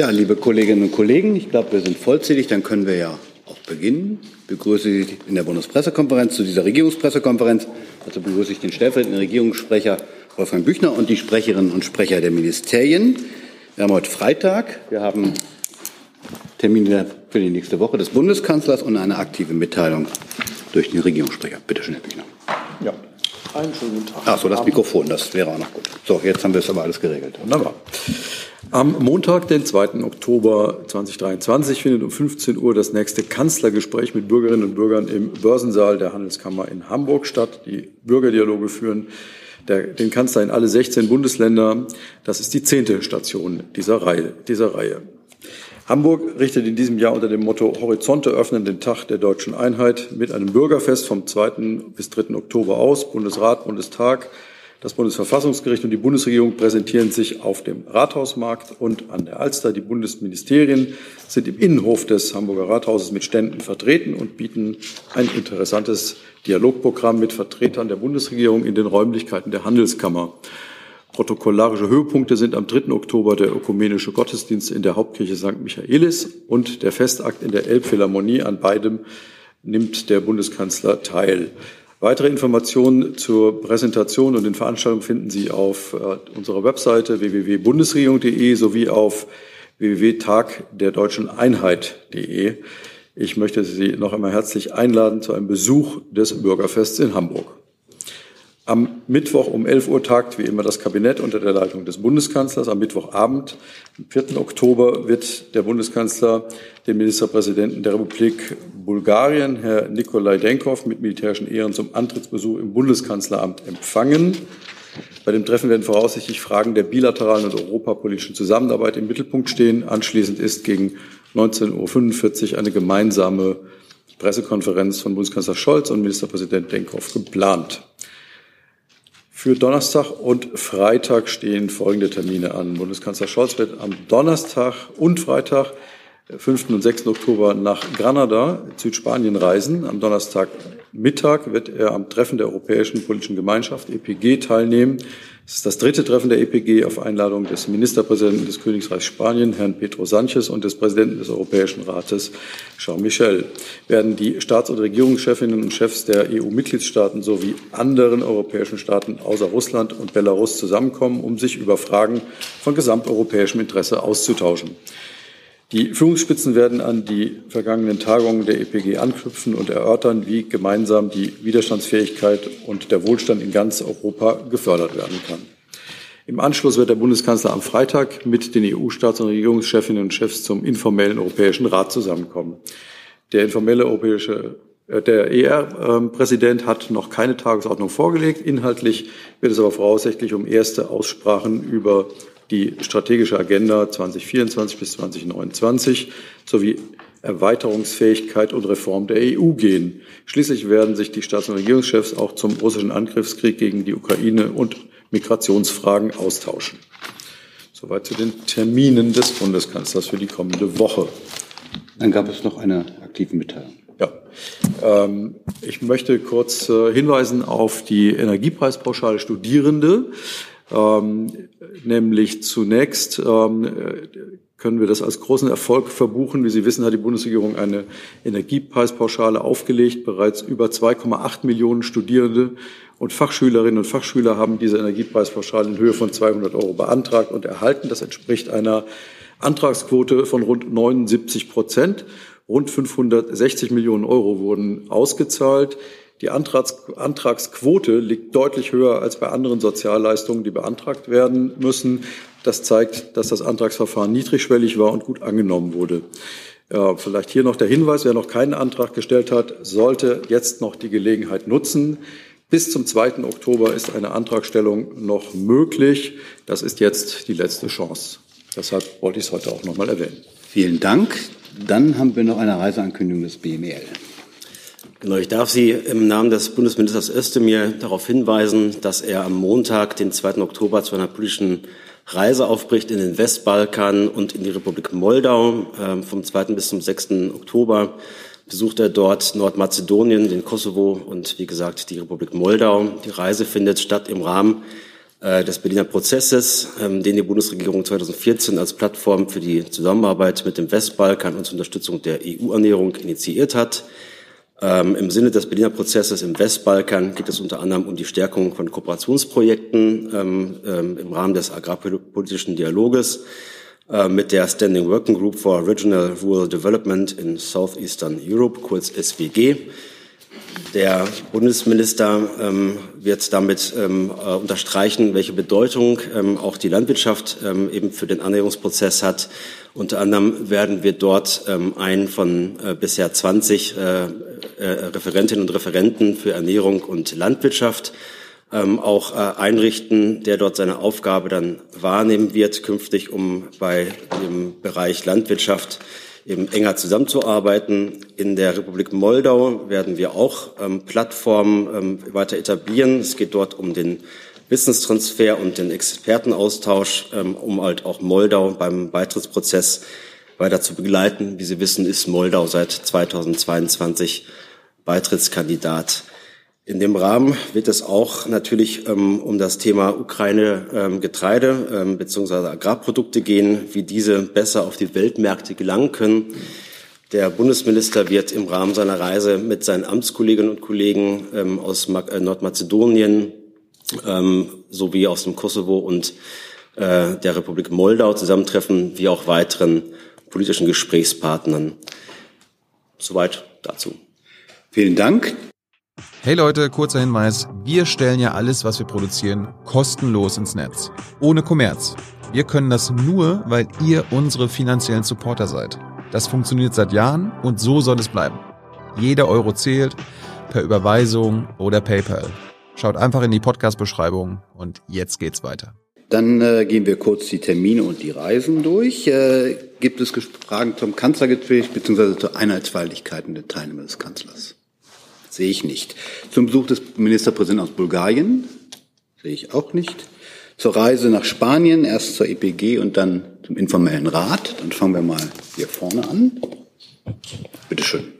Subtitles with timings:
[0.00, 2.46] Ja, liebe Kolleginnen und Kollegen, ich glaube, wir sind vollzählig.
[2.46, 4.18] Dann können wir ja auch beginnen.
[4.22, 7.66] Ich begrüße Sie in der Bundespressekonferenz zu dieser Regierungspressekonferenz.
[8.06, 9.98] Dazu begrüße ich den stellvertretenden Regierungssprecher
[10.38, 13.14] Wolfgang Büchner und die Sprecherinnen und Sprecher der Ministerien.
[13.76, 14.80] Wir haben heute Freitag.
[14.88, 15.34] Wir haben
[16.56, 20.06] Termine für die nächste Woche des Bundeskanzlers und eine aktive Mitteilung
[20.72, 21.58] durch den Regierungssprecher.
[21.66, 22.24] Bitte schön, Herr Büchner.
[22.82, 22.94] Ja,
[23.54, 24.22] einen schönen Tag.
[24.24, 25.88] Ach so, das Mikrofon, das wäre auch noch gut.
[26.04, 27.38] So, jetzt haben wir es aber alles geregelt.
[27.42, 27.74] Wunderbar.
[28.72, 30.04] Am Montag, den 2.
[30.04, 35.98] Oktober 2023, findet um 15 Uhr das nächste Kanzlergespräch mit Bürgerinnen und Bürgern im Börsensaal
[35.98, 37.62] der Handelskammer in Hamburg statt.
[37.66, 39.08] Die Bürgerdialoge führen
[39.66, 41.86] der, den Kanzler in alle 16 Bundesländer.
[42.24, 44.34] Das ist die zehnte Station dieser Reihe.
[44.46, 45.02] Dieser Reihe.
[45.90, 50.10] Hamburg richtet in diesem Jahr unter dem Motto Horizonte öffnen den Tag der deutschen Einheit
[50.12, 51.50] mit einem Bürgerfest vom 2.
[51.96, 52.36] bis 3.
[52.36, 53.10] Oktober aus.
[53.10, 54.30] Bundesrat, Bundestag,
[54.80, 59.72] das Bundesverfassungsgericht und die Bundesregierung präsentieren sich auf dem Rathausmarkt und an der Alster.
[59.72, 60.94] Die Bundesministerien
[61.26, 64.76] sind im Innenhof des Hamburger Rathauses mit Ständen vertreten und bieten
[65.14, 70.34] ein interessantes Dialogprogramm mit Vertretern der Bundesregierung in den Räumlichkeiten der Handelskammer.
[71.12, 72.92] Protokollarische Höhepunkte sind am 3.
[72.92, 75.62] Oktober der ökumenische Gottesdienst in der Hauptkirche St.
[75.62, 78.42] Michaelis und der Festakt in der Elbphilharmonie.
[78.42, 79.00] An beidem
[79.62, 81.50] nimmt der Bundeskanzler teil.
[81.98, 88.88] Weitere Informationen zur Präsentation und den Veranstaltungen finden Sie auf äh, unserer Webseite www.bundesregierung.de sowie
[88.88, 89.26] auf
[89.78, 92.54] www.tagderdeutscheneinheit.de.
[93.16, 97.59] Ich möchte Sie noch einmal herzlich einladen zu einem Besuch des Bürgerfests in Hamburg.
[98.70, 102.68] Am Mittwoch um 11 Uhr tagt wie immer das Kabinett unter der Leitung des Bundeskanzlers.
[102.68, 103.56] Am Mittwochabend,
[103.98, 104.36] am 4.
[104.36, 106.44] Oktober, wird der Bundeskanzler
[106.86, 113.66] den Ministerpräsidenten der Republik Bulgarien, Herr Nikolai Denkov, mit militärischen Ehren zum Antrittsbesuch im Bundeskanzleramt
[113.66, 114.36] empfangen.
[115.24, 119.82] Bei dem Treffen werden voraussichtlich Fragen der bilateralen und europapolitischen Zusammenarbeit im Mittelpunkt stehen.
[119.88, 120.92] Anschließend ist gegen
[121.34, 123.56] 19.45 Uhr eine gemeinsame
[124.20, 127.82] Pressekonferenz von Bundeskanzler Scholz und Ministerpräsident Denkov geplant.
[129.42, 132.74] Für Donnerstag und Freitag stehen folgende Termine an.
[132.74, 135.72] Bundeskanzler Scholz wird am Donnerstag und Freitag,
[136.36, 136.70] 5.
[136.70, 137.06] und 6.
[137.06, 139.84] Oktober, nach Granada, Südspanien, reisen.
[139.84, 144.98] Am Donnerstagmittag wird er am Treffen der Europäischen Politischen Gemeinschaft, EPG, teilnehmen.
[145.46, 149.74] Es ist das dritte Treffen der EPG auf Einladung des Ministerpräsidenten des Königreichs Spanien, Herrn
[149.74, 152.30] Pedro Sanchez, und des Präsidenten des Europäischen Rates,
[152.78, 153.46] Jean Michel.
[153.88, 159.92] Werden die Staats- und Regierungschefinnen und Chefs der EU-Mitgliedstaaten sowie anderen europäischen Staaten außer Russland
[159.92, 162.20] und Belarus zusammenkommen, um sich über Fragen
[162.60, 164.70] von gesamteuropäischem Interesse auszutauschen.
[165.72, 171.32] Die Führungsspitzen werden an die vergangenen Tagungen der EPG anknüpfen und erörtern, wie gemeinsam die
[171.44, 175.38] Widerstandsfähigkeit und der Wohlstand in ganz Europa gefördert werden kann.
[176.26, 180.64] Im Anschluss wird der Bundeskanzler am Freitag mit den EU-Staats- und Regierungschefinnen und Chefs zum
[180.64, 182.56] informellen Europäischen Rat zusammenkommen.
[183.32, 184.56] Der informelle europäische
[184.88, 188.44] äh, der ER-Präsident hat noch keine Tagesordnung vorgelegt.
[188.44, 189.08] Inhaltlich
[189.40, 192.08] wird es aber voraussichtlich um erste Aussprachen über
[192.50, 196.12] die strategische Agenda 2024 bis 2029
[196.44, 196.76] sowie
[197.22, 200.00] Erweiterungsfähigkeit und Reform der EU gehen.
[200.24, 204.76] Schließlich werden sich die Staats- und Regierungschefs auch zum russischen Angriffskrieg gegen die Ukraine und
[205.10, 206.78] Migrationsfragen austauschen.
[207.72, 211.08] Soweit zu den Terminen des Bundeskanzlers für die kommende Woche.
[211.98, 213.74] Dann gab es noch eine aktive Mitteilung.
[213.98, 214.10] Ja,
[214.82, 220.06] ähm, ich möchte kurz äh, hinweisen auf die Energiepreispauschale Studierende.
[220.72, 221.26] Ähm,
[221.84, 223.68] nämlich zunächst ähm,
[224.60, 226.44] können wir das als großen Erfolg verbuchen.
[226.44, 227.84] Wie Sie wissen, hat die Bundesregierung eine
[228.24, 230.04] Energiepreispauschale aufgelegt.
[230.04, 232.50] Bereits über 2,8 Millionen Studierende
[232.98, 237.88] und Fachschülerinnen und Fachschüler haben diese Energiepreispauschale in Höhe von 200 Euro beantragt und erhalten.
[237.88, 238.84] Das entspricht einer
[239.38, 242.04] Antragsquote von rund 79 Prozent.
[242.46, 245.78] Rund 560 Millionen Euro wurden ausgezahlt.
[246.20, 252.04] Die Antrags Antragsquote liegt deutlich höher als bei anderen Sozialleistungen, die beantragt werden müssen.
[252.42, 256.02] Das zeigt, dass das Antragsverfahren niedrigschwellig war und gut angenommen wurde.
[256.72, 260.76] Ja, vielleicht hier noch der Hinweis, wer noch keinen Antrag gestellt hat, sollte jetzt noch
[260.76, 261.98] die Gelegenheit nutzen.
[262.48, 263.24] Bis zum 2.
[263.24, 266.18] Oktober ist eine Antragstellung noch möglich.
[266.46, 268.18] Das ist jetzt die letzte Chance.
[268.56, 270.16] Deshalb wollte ich es heute auch noch mal erwähnen.
[270.48, 271.16] Vielen Dank.
[271.66, 273.82] Dann haben wir noch eine Reiseankündigung des BML.
[275.00, 279.96] Genau, ich darf Sie im Namen des Bundesministers Özdemir darauf hinweisen, dass er am Montag,
[279.96, 280.42] den 2.
[280.42, 281.60] Oktober, zu einer politischen
[282.06, 285.68] Reise aufbricht in den Westbalkan und in die Republik Moldau.
[285.80, 286.44] Ähm, vom 2.
[286.52, 287.12] bis zum 6.
[287.34, 287.94] Oktober
[288.46, 292.98] besucht er dort Nordmazedonien, den Kosovo und wie gesagt die Republik Moldau.
[293.02, 294.64] Die Reise findet statt im Rahmen
[295.22, 300.58] äh, des Berliner Prozesses, ähm, den die Bundesregierung 2014 als Plattform für die Zusammenarbeit mit
[300.58, 303.84] dem Westbalkan und zur Unterstützung der EU-Annäherung initiiert hat.
[304.62, 308.54] Ähm, Im Sinne des Berliner Prozesses im Westbalkan geht es unter anderem um die Stärkung
[308.54, 313.24] von Kooperationsprojekten ähm, ähm, im Rahmen des agrarpolitischen Dialoges
[313.90, 319.56] äh, mit der Standing Working Group for Regional Rural Development in Southeastern Europe, kurz SWG.
[320.74, 327.70] Der Bundesminister ähm, wird damit ähm, äh, unterstreichen, welche Bedeutung ähm, auch die Landwirtschaft ähm,
[327.72, 329.28] eben für den Annäherungsprozess hat.
[329.74, 334.08] Unter anderem werden wir dort ähm, einen von äh, bisher 20 äh, äh,
[334.58, 337.92] Referentinnen und Referenten für Ernährung und Landwirtschaft
[338.52, 343.88] ähm, auch äh, einrichten, der dort seine Aufgabe dann wahrnehmen wird, künftig, um bei
[344.22, 345.80] dem Bereich Landwirtschaft
[346.30, 348.06] eben enger zusammenzuarbeiten.
[348.16, 353.00] In der Republik Moldau werden wir auch ähm, Plattformen ähm, weiter etablieren.
[353.00, 353.98] Es geht dort um den
[354.48, 359.82] Wissenstransfer und den Expertenaustausch, ähm, um halt auch Moldau beim Beitrittsprozess
[360.38, 361.38] weiter zu begleiten.
[361.38, 364.26] Wie Sie wissen, ist Moldau seit 2022
[364.84, 366.04] Beitrittskandidat.
[366.70, 371.98] In dem Rahmen wird es auch natürlich ähm, um das Thema Ukraine ähm, Getreide ähm,
[371.98, 372.46] bzw.
[372.46, 376.26] Agrarprodukte gehen, wie diese besser auf die Weltmärkte gelangen können.
[377.10, 382.20] Der Bundesminister wird im Rahmen seiner Reise mit seinen Amtskolleginnen und Kollegen ähm, aus äh,
[382.20, 383.32] Nordmazedonien
[384.06, 386.14] ähm, sowie aus dem Kosovo und
[386.76, 389.82] äh, der Republik Moldau zusammentreffen, wie auch weiteren
[390.30, 391.72] politischen Gesprächspartnern.
[392.96, 393.96] Soweit dazu.
[394.70, 395.34] Vielen Dank.
[396.22, 397.48] Hey Leute, kurzer Hinweis.
[397.64, 400.90] Wir stellen ja alles, was wir produzieren, kostenlos ins Netz.
[401.20, 401.96] Ohne Kommerz.
[402.32, 405.78] Wir können das nur, weil ihr unsere finanziellen Supporter seid.
[406.12, 408.38] Das funktioniert seit Jahren und so soll es bleiben.
[408.98, 409.96] Jeder Euro zählt,
[410.50, 412.28] per Überweisung oder PayPal.
[412.76, 415.74] Schaut einfach in die Podcast-Beschreibung und jetzt geht's weiter.
[416.08, 419.06] Dann äh, gehen wir kurz die Termine und die Reisen durch.
[419.06, 422.16] Äh, gibt es Fragen zum Kanzlergespräch bzw.
[422.18, 424.56] zur Einheitsfeierlichkeiten der Teilnehmer des Kanzlers?
[425.30, 425.94] Sehe ich nicht.
[426.30, 428.48] Zum Besuch des Ministerpräsidenten aus Bulgarien?
[429.22, 429.94] Sehe ich auch nicht.
[430.56, 434.56] Zur Reise nach Spanien, erst zur EPG und dann zum informellen Rat.
[434.60, 435.22] Dann fangen wir mal
[435.56, 436.40] hier vorne an.
[437.68, 438.12] Bitte schön.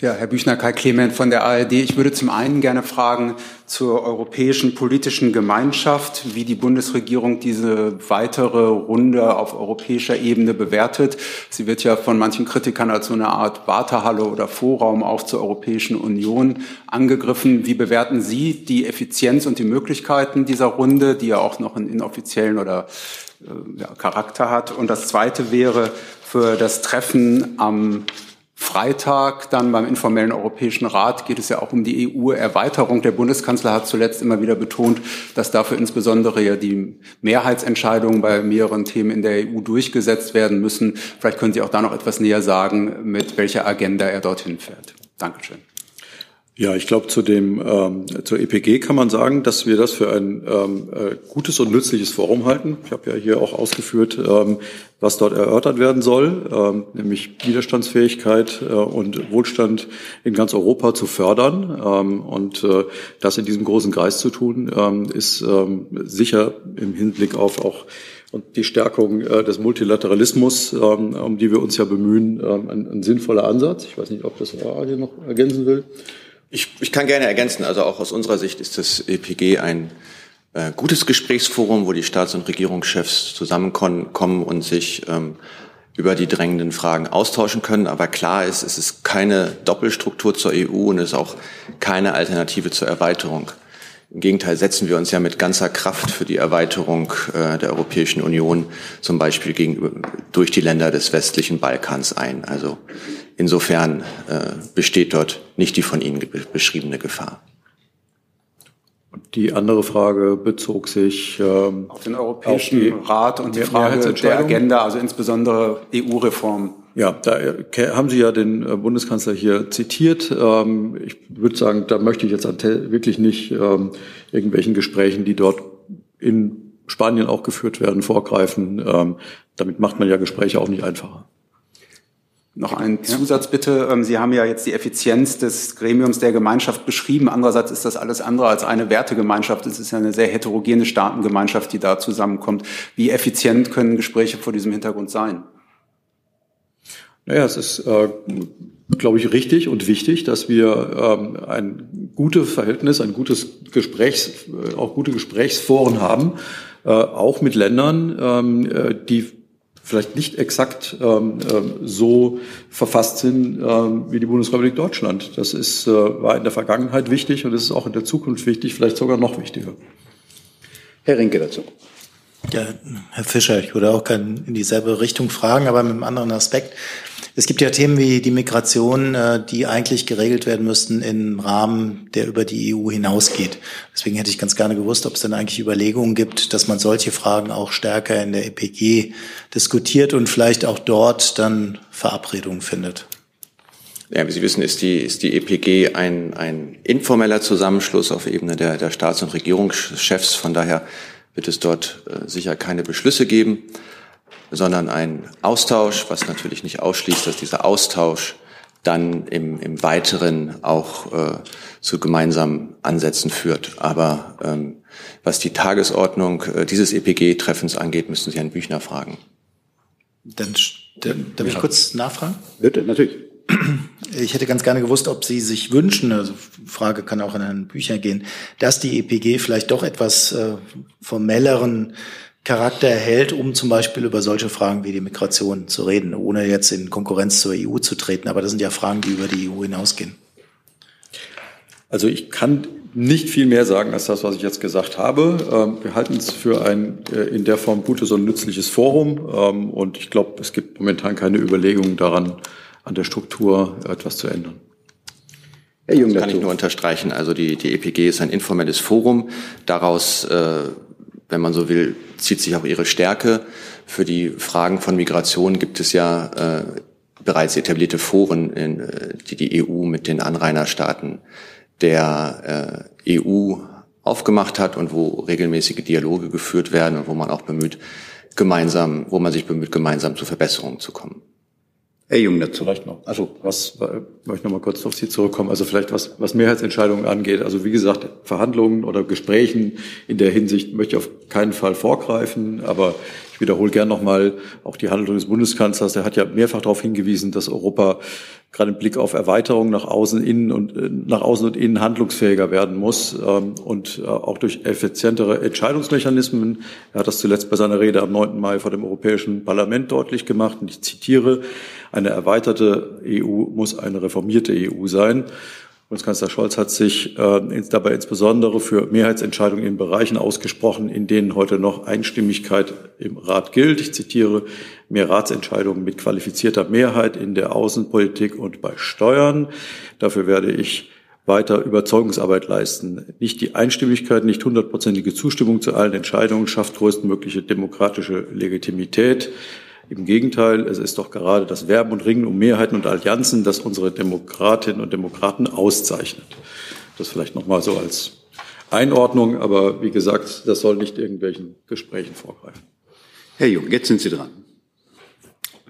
[0.00, 1.72] Ja, Herr Büchner, Kai Clement von der ARD.
[1.72, 3.34] Ich würde zum einen gerne fragen
[3.66, 11.18] zur europäischen politischen Gemeinschaft, wie die Bundesregierung diese weitere Runde auf europäischer Ebene bewertet.
[11.50, 15.42] Sie wird ja von manchen Kritikern als so eine Art Wartehalle oder Vorraum auch zur
[15.42, 17.66] Europäischen Union angegriffen.
[17.66, 21.90] Wie bewerten Sie die Effizienz und die Möglichkeiten dieser Runde, die ja auch noch einen
[21.90, 22.86] inoffiziellen oder
[23.42, 24.72] äh, ja, Charakter hat?
[24.72, 25.90] Und das Zweite wäre
[26.22, 28.06] für das Treffen am
[28.62, 33.00] Freitag dann beim informellen Europäischen Rat geht es ja auch um die EU-Erweiterung.
[33.00, 35.00] Der Bundeskanzler hat zuletzt immer wieder betont,
[35.34, 40.92] dass dafür insbesondere ja die Mehrheitsentscheidungen bei mehreren Themen in der EU durchgesetzt werden müssen.
[41.18, 44.94] Vielleicht können Sie auch da noch etwas näher sagen, mit welcher Agenda er dorthin fährt.
[45.16, 45.69] Dankeschön.
[46.60, 50.12] Ja, ich glaube, zu dem ähm, zur EPG kann man sagen, dass wir das für
[50.12, 52.76] ein ähm, äh, gutes und nützliches Forum halten.
[52.84, 54.58] Ich habe ja hier auch ausgeführt, ähm,
[55.00, 59.88] was dort erörtert werden soll, ähm, nämlich Widerstandsfähigkeit äh, und Wohlstand
[60.22, 61.80] in ganz Europa zu fördern.
[61.82, 62.84] Ähm, und äh,
[63.20, 67.86] das in diesem großen Kreis zu tun, ähm, ist ähm, sicher im Hinblick auf auch
[68.32, 72.86] und die Stärkung äh, des Multilateralismus, ähm, um die wir uns ja bemühen, ähm, ein,
[72.86, 73.86] ein sinnvoller Ansatz.
[73.86, 75.84] Ich weiß nicht, ob das Adil noch ergänzen will.
[76.52, 77.64] Ich, ich kann gerne ergänzen.
[77.64, 79.92] Also auch aus unserer Sicht ist das EPG ein
[80.52, 85.36] äh, gutes Gesprächsforum, wo die Staats- und Regierungschefs zusammenkommen und sich ähm,
[85.96, 87.86] über die drängenden Fragen austauschen können.
[87.86, 91.36] Aber klar ist, es ist keine Doppelstruktur zur EU und es ist auch
[91.78, 93.52] keine Alternative zur Erweiterung.
[94.12, 98.22] Im Gegenteil setzen wir uns ja mit ganzer Kraft für die Erweiterung äh, der Europäischen
[98.22, 98.66] Union,
[99.00, 99.92] zum Beispiel gegenüber,
[100.32, 102.44] durch die Länder des westlichen Balkans ein.
[102.44, 102.78] Also
[103.36, 106.20] insofern äh, besteht dort nicht die von Ihnen
[106.52, 107.40] beschriebene Gefahr.
[109.34, 114.38] Die andere Frage bezog sich ähm, auf den Europäischen auf Rat und die Frage der
[114.38, 116.74] Agenda, also insbesondere EU-Reform.
[116.96, 120.34] Ja, da äh, haben Sie ja den äh, Bundeskanzler hier zitiert.
[120.36, 123.92] Ähm, ich würde sagen, da möchte ich jetzt wirklich nicht ähm,
[124.32, 125.62] irgendwelchen Gesprächen, die dort
[126.18, 128.84] in Spanien auch geführt werden, vorgreifen.
[128.84, 129.16] Ähm,
[129.54, 131.28] damit macht man ja Gespräche auch nicht einfacher.
[132.56, 133.96] Noch ein Zusatz bitte.
[134.02, 137.28] Sie haben ja jetzt die Effizienz des Gremiums der Gemeinschaft beschrieben.
[137.28, 139.66] Andererseits ist das alles andere als eine Wertegemeinschaft.
[139.66, 142.64] Es ist ja eine sehr heterogene Staatengemeinschaft, die da zusammenkommt.
[142.96, 145.44] Wie effizient können Gespräche vor diesem Hintergrund sein?
[147.24, 148.08] Naja, es ist, äh,
[148.98, 154.74] glaube ich, richtig und wichtig, dass wir ähm, ein gutes Verhältnis, ein gutes Gesprächs, äh,
[154.74, 156.32] auch gute Gesprächsforen haben,
[156.84, 159.39] äh, auch mit Ländern, ähm, äh, die
[159.90, 162.38] vielleicht nicht exakt ähm, äh, so
[162.70, 165.36] verfasst sind ähm, wie die Bundesrepublik Deutschland.
[165.36, 168.46] Das ist, äh, war in der Vergangenheit wichtig und es ist auch in der Zukunft
[168.46, 169.74] wichtig, vielleicht sogar noch wichtiger.
[171.02, 171.64] Herr Rinke dazu.
[172.52, 172.66] Ja,
[173.10, 176.74] Herr Fischer, ich würde auch gerne in dieselbe Richtung fragen, aber mit einem anderen Aspekt.
[177.36, 182.10] Es gibt ja Themen wie die Migration, äh, die eigentlich geregelt werden müssten im Rahmen,
[182.14, 183.58] der über die EU hinausgeht.
[183.94, 187.12] Deswegen hätte ich ganz gerne gewusst, ob es denn eigentlich Überlegungen gibt, dass man solche
[187.12, 189.12] Fragen auch stärker in der EPG
[189.54, 193.06] diskutiert und vielleicht auch dort dann Verabredungen findet.
[194.12, 198.56] Ja, wie Sie wissen, ist die, ist die EPG ein, ein informeller Zusammenschluss auf Ebene
[198.56, 200.34] der, der Staats- und Regierungschefs.
[200.34, 200.82] Von daher
[201.34, 203.64] wird es dort äh, sicher keine Beschlüsse geben,
[204.50, 208.36] sondern ein Austausch, was natürlich nicht ausschließt, dass dieser Austausch
[208.82, 211.38] dann im, im Weiteren auch äh,
[211.80, 213.74] zu gemeinsamen Ansätzen führt.
[213.78, 214.76] Aber ähm,
[215.22, 219.18] was die Tagesordnung äh, dieses EPG-Treffens angeht, müssen Sie Herrn Büchner fragen.
[220.24, 220.54] Dann,
[220.96, 222.36] dann darf ich kurz nachfragen?
[222.58, 223.16] Bitte, natürlich.
[224.18, 226.32] Ich hätte ganz gerne gewusst, ob Sie sich wünschen, also
[226.66, 228.24] Frage kann auch an Herrn Bücher gehen,
[228.58, 230.54] dass die EPG vielleicht doch etwas äh,
[231.00, 231.94] formelleren
[232.42, 236.72] Charakter erhält, um zum Beispiel über solche Fragen wie die Migration zu reden, ohne jetzt
[236.72, 238.28] in Konkurrenz zur EU zu treten.
[238.28, 240.14] Aber das sind ja Fragen, die über die EU hinausgehen.
[241.90, 245.36] Also ich kann nicht viel mehr sagen als das, was ich jetzt gesagt habe.
[245.52, 249.28] Ähm, wir halten es für ein äh, in der Form gutes und nützliches Forum.
[249.32, 252.36] Ähm, und ich glaube, es gibt momentan keine Überlegungen daran,
[252.90, 254.60] an der Struktur etwas zu ändern.
[255.86, 257.12] Herr Jung, das kann ich nur unterstreichen.
[257.12, 259.28] Also die, die EPG ist ein informelles Forum.
[259.64, 260.64] Daraus, äh,
[261.28, 263.42] wenn man so will, zieht sich auch ihre Stärke.
[263.86, 266.64] Für die Fragen von Migration gibt es ja äh,
[267.24, 271.20] bereits etablierte Foren, in, äh, die die EU mit den Anrainerstaaten
[271.80, 273.54] der äh, EU
[274.02, 277.78] aufgemacht hat und wo regelmäßige Dialoge geführt werden und wo man auch bemüht,
[278.34, 281.22] gemeinsam, wo man sich bemüht, gemeinsam zu Verbesserungen zu kommen.
[282.10, 282.64] Herr Jung dazu.
[282.64, 283.06] Vielleicht noch.
[283.06, 283.78] Also was
[284.24, 285.48] möchte noch mal kurz auf Sie zurückkommen.
[285.48, 287.40] Also vielleicht was, was Mehrheitsentscheidungen angeht.
[287.40, 292.64] Also wie gesagt, Verhandlungen oder Gesprächen in der Hinsicht möchte ich auf keinen Fall vorgreifen.
[292.64, 292.96] Aber
[293.40, 295.94] ich wiederhole gern noch mal auch die Handlung des Bundeskanzlers.
[295.94, 297.98] Der hat ja mehrfach darauf hingewiesen, dass Europa
[298.52, 302.50] gerade im Blick auf Erweiterung nach außen, innen und äh, nach außen und innen handlungsfähiger
[302.50, 306.62] werden muss ähm, und äh, auch durch effizientere Entscheidungsmechanismen.
[306.92, 308.38] Er hat das zuletzt bei seiner Rede am 9.
[308.38, 310.58] Mai vor dem Europäischen Parlament deutlich gemacht.
[310.60, 311.40] Und ich zitiere,
[311.92, 315.24] eine erweiterte EU muss eine reformierte EU sein.
[315.90, 321.58] Bundeskanzler Scholz hat sich äh, dabei insbesondere für Mehrheitsentscheidungen in Bereichen ausgesprochen, in denen heute
[321.58, 323.80] noch Einstimmigkeit im Rat gilt.
[323.80, 324.44] Ich zitiere
[324.88, 329.48] mehr Ratsentscheidungen mit qualifizierter Mehrheit in der Außenpolitik und bei Steuern.
[329.98, 330.92] Dafür werde ich
[331.26, 333.12] weiter Überzeugungsarbeit leisten.
[333.18, 339.30] Nicht die Einstimmigkeit, nicht hundertprozentige Zustimmung zu allen Entscheidungen schafft größtmögliche demokratische Legitimität.
[339.90, 343.58] Im Gegenteil, es ist doch gerade das Werben und Ringen um Mehrheiten und Allianzen, das
[343.58, 346.28] unsere Demokratinnen und Demokraten auszeichnet.
[346.96, 348.12] Das vielleicht noch mal so als
[348.70, 352.62] Einordnung, aber wie gesagt, das soll nicht irgendwelchen Gesprächen vorgreifen.
[353.36, 354.30] Herr Jung, jetzt sind Sie dran.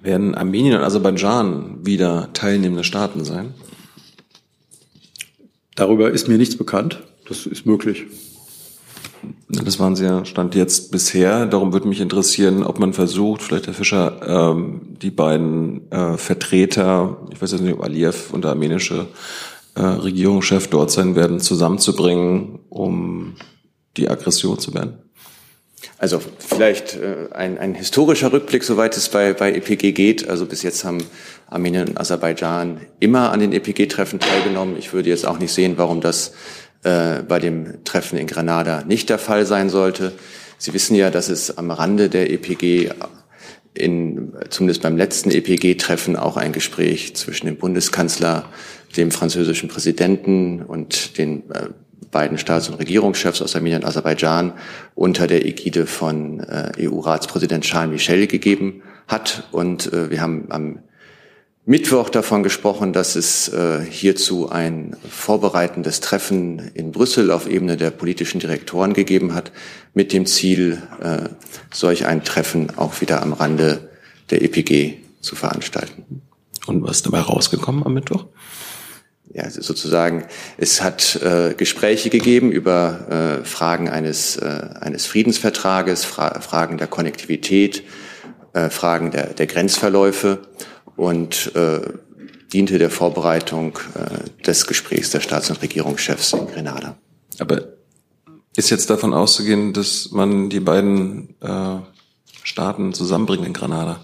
[0.02, 3.54] Werden Armenien und Aserbaidschan wieder teilnehmende Staaten sein?
[5.76, 7.02] Darüber ist mir nichts bekannt.
[7.26, 8.04] Das ist möglich.
[9.48, 11.46] Das waren Sie ja Stand jetzt bisher.
[11.46, 17.18] Darum würde mich interessieren, ob man versucht, vielleicht Herr Fischer, ähm, die beiden äh, Vertreter,
[17.32, 19.06] ich weiß jetzt nicht, ob Aliyev und der armenische
[19.74, 23.34] äh, Regierungschef dort sein werden, zusammenzubringen, um
[23.96, 24.98] die Aggression zu beenden.
[25.98, 30.28] Also vielleicht äh, ein, ein historischer Rückblick, soweit es bei, bei EPG geht.
[30.28, 30.98] Also bis jetzt haben
[31.46, 34.76] Armenien und Aserbaidschan immer an den EPG-Treffen teilgenommen.
[34.78, 36.32] Ich würde jetzt auch nicht sehen, warum das
[36.82, 40.12] äh, bei dem Treffen in Granada nicht der Fall sein sollte.
[40.58, 42.90] Sie wissen ja, dass es am Rande der EPG
[43.75, 48.49] in, zumindest beim letzten EPG-Treffen auch ein Gespräch zwischen dem Bundeskanzler,
[48.96, 51.68] dem französischen Präsidenten und den äh,
[52.10, 54.52] beiden Staats- und Regierungschefs aus Armenien und Aserbaidschan
[54.94, 59.44] unter der Ägide von äh, EU-Ratspräsident Charles Michel gegeben hat.
[59.52, 60.80] Und äh, wir haben am
[61.67, 67.90] Mittwoch davon gesprochen, dass es äh, hierzu ein vorbereitendes Treffen in Brüssel auf Ebene der
[67.90, 69.52] politischen Direktoren gegeben hat,
[69.93, 71.29] mit dem Ziel, äh,
[71.71, 73.90] solch ein Treffen auch wieder am Rande
[74.31, 76.23] der EPG zu veranstalten.
[76.67, 78.25] Und was ist dabei rausgekommen am Mittwoch?
[79.33, 80.25] Ja, sozusagen,
[80.57, 87.85] es hat äh, Gespräche gegeben über äh, Fragen eines, eines Friedensvertrages, Fra Fragen der Konnektivität,
[88.71, 90.40] Fragen der, der Grenzverläufe.
[90.97, 91.80] Und äh,
[92.52, 96.97] diente der Vorbereitung äh, des Gesprächs der Staats- und Regierungschefs in Grenada.
[97.38, 97.62] Aber
[98.56, 101.76] ist jetzt davon auszugehen, dass man die beiden äh,
[102.42, 104.00] Staaten zusammenbringt in Grenada?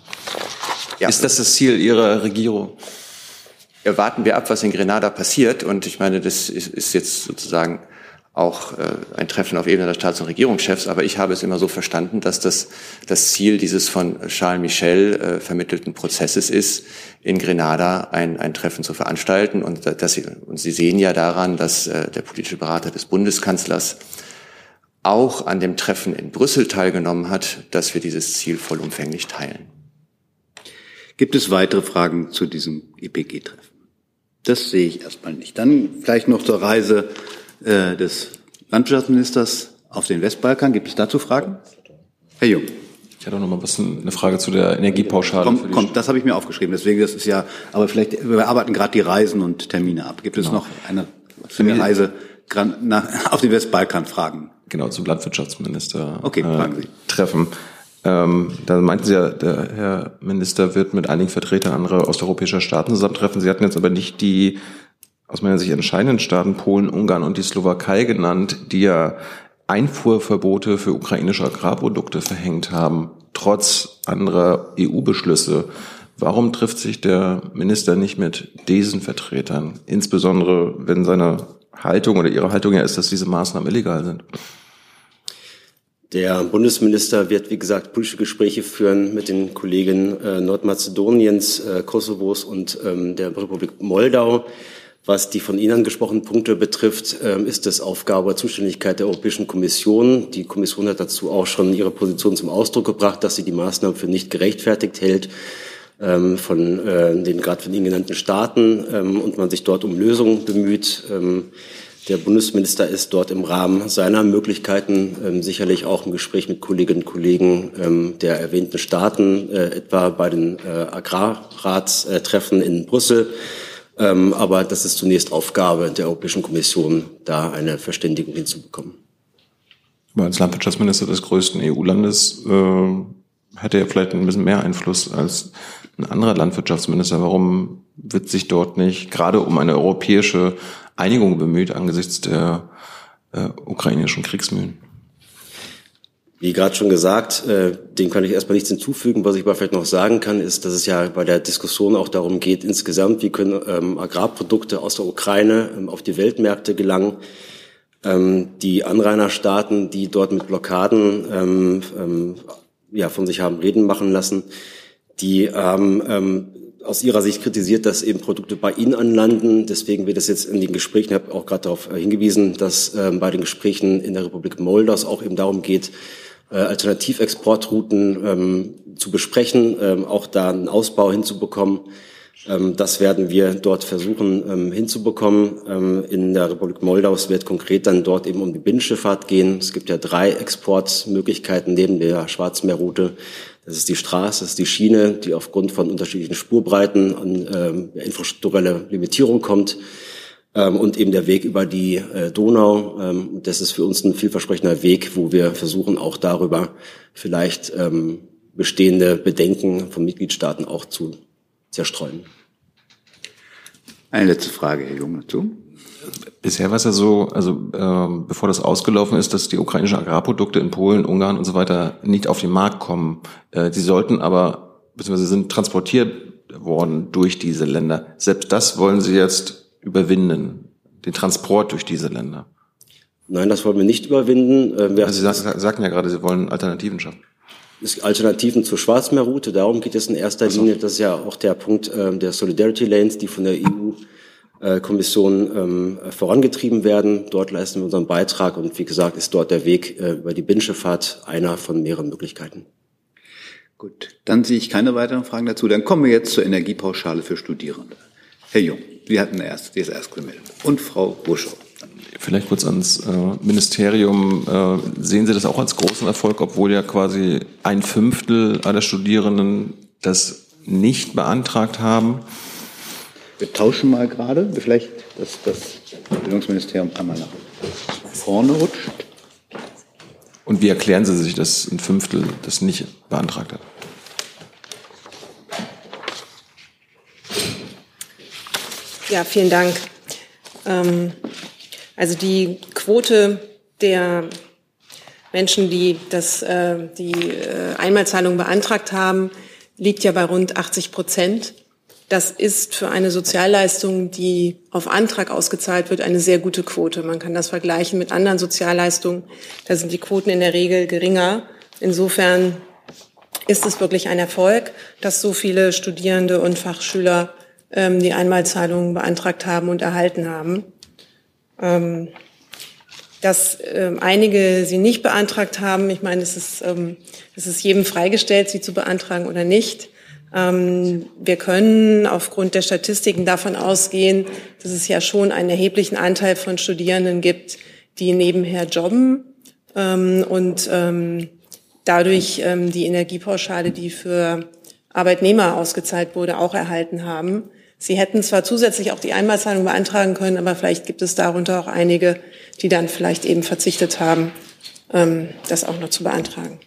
[0.99, 1.09] Ja.
[1.09, 2.77] Ist das das Ziel Ihrer Regierung?
[3.85, 5.63] Ja, warten wir ab, was in Grenada passiert.
[5.63, 7.81] Und ich meine, das ist, ist jetzt sozusagen
[8.37, 11.59] auch äh, ein Treffen auf Ebene der Staats- und Regierungschefs, aber ich habe es immer
[11.59, 12.69] so verstanden, dass das
[13.07, 16.85] das Ziel dieses von Charles Michel äh, vermittelten Prozesses ist,
[17.23, 19.63] in Grenada ein, ein Treffen zu veranstalten.
[19.63, 23.97] Und, dass Sie, und Sie sehen ja daran, dass äh, der politische Berater des Bundeskanzlers
[25.03, 29.71] auch an dem Treffen in Brüssel teilgenommen hat, dass wir dieses Ziel vollumfänglich teilen.
[31.17, 33.63] Gibt es weitere Fragen zu diesem EPG-Treffen?
[34.45, 35.57] Das sehe ich erstmal nicht.
[35.57, 37.09] Dann vielleicht noch zur Reise
[37.65, 38.31] äh, des
[38.71, 40.73] Landwirtschaftsministers auf den Westbalkan.
[40.73, 41.57] Gibt es dazu Fragen?
[42.39, 42.63] Herr Jung.
[43.19, 45.45] Ich hatte noch mal was, eine Frage zu der Energiepauschale.
[45.45, 46.73] Komm, komm, das habe ich mir aufgeschrieben.
[46.73, 50.23] Deswegen, das ist ja, aber vielleicht, wir arbeiten gerade die Reisen und Termine ab.
[50.23, 50.59] Gibt es genau.
[50.59, 51.07] noch eine
[51.49, 52.13] für die Reise
[52.83, 54.51] nach, auf den Westbalkan Fragen?
[54.69, 56.89] Genau, zum Landwirtschaftsminister okay, fragen Sie.
[57.09, 57.49] treffen.
[58.05, 62.93] Ähm, da meinten Sie ja, der Herr Minister wird mit einigen Vertretern anderer osteuropäischer Staaten
[62.93, 63.41] zusammentreffen.
[63.41, 64.59] Sie hatten jetzt aber nicht die
[65.29, 69.17] aus meiner Sicht entscheidenden Staaten Polen, Ungarn und die Slowakei genannt, die ja
[69.67, 75.65] Einfuhrverbote für ukrainische Agrarprodukte verhängt haben, trotz anderer EU-Beschlüsse.
[76.19, 81.39] Warum trifft sich der Minister nicht mit diesen Vertretern, insbesondere wenn seine
[81.75, 84.25] Haltung oder ihre Haltung ja ist, dass diese Maßnahmen illegal sind?
[86.13, 92.45] Der Bundesminister wird, wie gesagt, politische Gespräche führen mit den Kollegen äh, Nordmazedoniens, äh, Kosovos
[92.45, 94.47] und ähm, der Republik Moldau.
[95.07, 99.47] Was die von Ihnen angesprochenen Punkte betrifft, ähm, ist es Aufgabe und Zuständigkeit der Europäischen
[99.47, 100.33] Kommission.
[100.33, 103.97] Die Kommission hat dazu auch schon ihre Position zum Ausdruck gebracht, dass sie die Maßnahmen
[103.97, 105.29] für nicht gerechtfertigt hält
[106.01, 109.97] ähm, von äh, den gerade von Ihnen genannten Staaten ähm, und man sich dort um
[109.97, 111.05] Lösungen bemüht.
[112.09, 117.05] Der Bundesminister ist dort im Rahmen seiner Möglichkeiten sicherlich auch im Gespräch mit Kolleginnen und
[117.05, 123.29] Kollegen der erwähnten Staaten, äh, etwa bei den äh, Agrarratstreffen in Brüssel.
[123.99, 128.95] Ähm, aber das ist zunächst Aufgabe der Europäischen Kommission, da eine Verständigung hinzubekommen.
[130.17, 133.05] Als Landwirtschaftsminister des größten EU-Landes äh,
[133.57, 135.53] hätte er vielleicht ein bisschen mehr Einfluss als
[135.99, 137.21] ein anderer Landwirtschaftsminister.
[137.21, 140.57] Warum wird sich dort nicht gerade um eine europäische
[140.97, 142.69] Einigung bemüht angesichts der
[143.33, 144.79] äh, ukrainischen Kriegsmühen?
[146.39, 149.25] Wie gerade schon gesagt, äh, dem kann ich erstmal nichts hinzufügen.
[149.25, 152.09] Was ich aber vielleicht noch sagen kann, ist, dass es ja bei der Diskussion auch
[152.09, 157.17] darum geht, insgesamt, wie können ähm, Agrarprodukte aus der Ukraine ähm, auf die Weltmärkte gelangen.
[158.05, 162.35] Ähm, die Anrainerstaaten, die dort mit Blockaden ähm, ähm,
[162.93, 164.45] ja, von sich haben reden machen lassen,
[165.21, 166.49] die haben ähm,
[166.85, 169.65] aus Ihrer Sicht kritisiert, dass eben Produkte bei Ihnen anlanden.
[169.65, 172.95] Deswegen wird es jetzt in den Gesprächen, ich habe auch gerade darauf äh, hingewiesen, dass
[172.95, 175.91] ähm, bei den Gesprächen in der Republik Moldau auch eben darum geht,
[176.51, 181.81] äh, Alternativexportrouten ähm, zu besprechen, ähm, auch da einen Ausbau hinzubekommen.
[182.49, 185.59] Ähm, das werden wir dort versuchen ähm, hinzubekommen.
[185.69, 189.59] Ähm, in der Republik Moldau wird konkret dann dort eben um die Binnenschifffahrt gehen.
[189.59, 193.17] Es gibt ja drei Exportmöglichkeiten neben der Schwarzmeerroute.
[193.65, 197.89] Das ist die Straße, das ist die Schiene, die aufgrund von unterschiedlichen Spurbreiten an ähm,
[197.95, 199.77] infrastrukturelle Limitierung kommt
[200.63, 202.99] und eben der Weg über die äh, Donau.
[203.01, 206.71] Ähm, das ist für uns ein vielversprechender Weg, wo wir versuchen, auch darüber
[207.13, 208.21] vielleicht ähm,
[208.55, 211.13] bestehende Bedenken von Mitgliedstaaten auch zu
[211.71, 212.21] zerstreuen.
[214.11, 215.51] Eine letzte Frage, Herr Jung, dazu.
[216.41, 220.61] Bisher war es ja so, also äh, bevor das ausgelaufen ist, dass die ukrainischen Agrarprodukte
[220.61, 223.21] in Polen, Ungarn und so weiter nicht auf den Markt kommen.
[223.51, 226.13] Äh, die sollten aber, beziehungsweise sind transportiert
[226.57, 228.15] worden durch diese Länder.
[228.17, 230.69] Selbst das wollen Sie jetzt überwinden,
[231.05, 232.47] den Transport durch diese Länder?
[233.29, 234.79] Nein, das wollen wir nicht überwinden.
[234.79, 237.21] Äh, wir also Sie sagten ja gerade, Sie wollen Alternativen schaffen.
[238.03, 240.61] Alternativen zur Schwarzmeerroute, darum geht es in erster so.
[240.61, 240.77] Linie.
[240.77, 243.55] Das ist ja auch der Punkt äh, der Solidarity Lanes, die von der
[244.63, 247.27] EU-Kommission äh, ähm, vorangetrieben werden.
[247.31, 250.43] Dort leisten wir unseren Beitrag und wie gesagt ist dort der Weg äh, über die
[250.43, 252.67] Binnenschifffahrt einer von mehreren Möglichkeiten.
[253.79, 255.69] Gut, dann sehe ich keine weiteren Fragen dazu.
[255.69, 257.97] Dann kommen wir jetzt zur Energiepauschale für Studierende.
[258.51, 260.43] Herr Jung, Sie hatten erst, die ist erst gemeldet.
[260.65, 261.57] Und Frau Buschow.
[262.19, 264.47] Vielleicht kurz ans äh, Ministerium.
[264.49, 269.75] Äh, sehen Sie das auch als großen Erfolg, obwohl ja quasi ein Fünftel aller Studierenden
[270.03, 272.21] das nicht beantragt haben?
[273.39, 274.89] Wir tauschen mal gerade, vielleicht,
[275.19, 275.59] dass das
[276.23, 277.29] Bildungsministerium einmal nach
[278.13, 278.91] vorne rutscht.
[280.45, 283.61] Und wie erklären Sie sich, dass ein Fünftel das nicht beantragt hat?
[289.17, 289.75] Ja, vielen Dank.
[290.67, 291.11] Ähm,
[291.97, 293.41] also die Quote
[293.81, 294.25] der
[295.33, 299.31] Menschen, die das, äh, die äh, Einmalzahlung beantragt haben,
[299.79, 301.55] liegt ja bei rund 80 Prozent.
[302.11, 307.03] Das ist für eine Sozialleistung, die auf Antrag ausgezahlt wird, eine sehr gute Quote.
[307.03, 309.25] Man kann das vergleichen mit anderen Sozialleistungen.
[309.67, 311.49] Da sind die Quoten in der Regel geringer.
[311.81, 312.59] Insofern
[313.47, 317.33] ist es wirklich ein Erfolg, dass so viele Studierende und Fachschüler
[317.73, 320.65] ähm, die Einmalzahlungen beantragt haben und erhalten haben.
[321.61, 322.09] Ähm,
[323.23, 326.97] dass ähm, einige sie nicht beantragt haben, ich meine, es ist, ähm,
[327.35, 329.89] es ist jedem freigestellt, sie zu beantragen oder nicht.
[330.35, 334.27] Ähm, wir können aufgrund der Statistiken davon ausgehen,
[334.63, 337.59] dass es ja schon einen erheblichen Anteil von Studierenden gibt,
[337.99, 339.25] die nebenher jobben
[339.75, 341.29] ähm, und ähm,
[341.85, 344.49] dadurch ähm, die Energiepauschale, die für
[344.93, 347.45] Arbeitnehmer ausgezahlt wurde, auch erhalten haben.
[347.79, 351.67] Sie hätten zwar zusätzlich auch die Einmalzahlung beantragen können, aber vielleicht gibt es darunter auch
[351.67, 352.19] einige,
[352.63, 354.33] die dann vielleicht eben verzichtet haben,
[354.93, 356.59] ähm, das auch noch zu beantragen.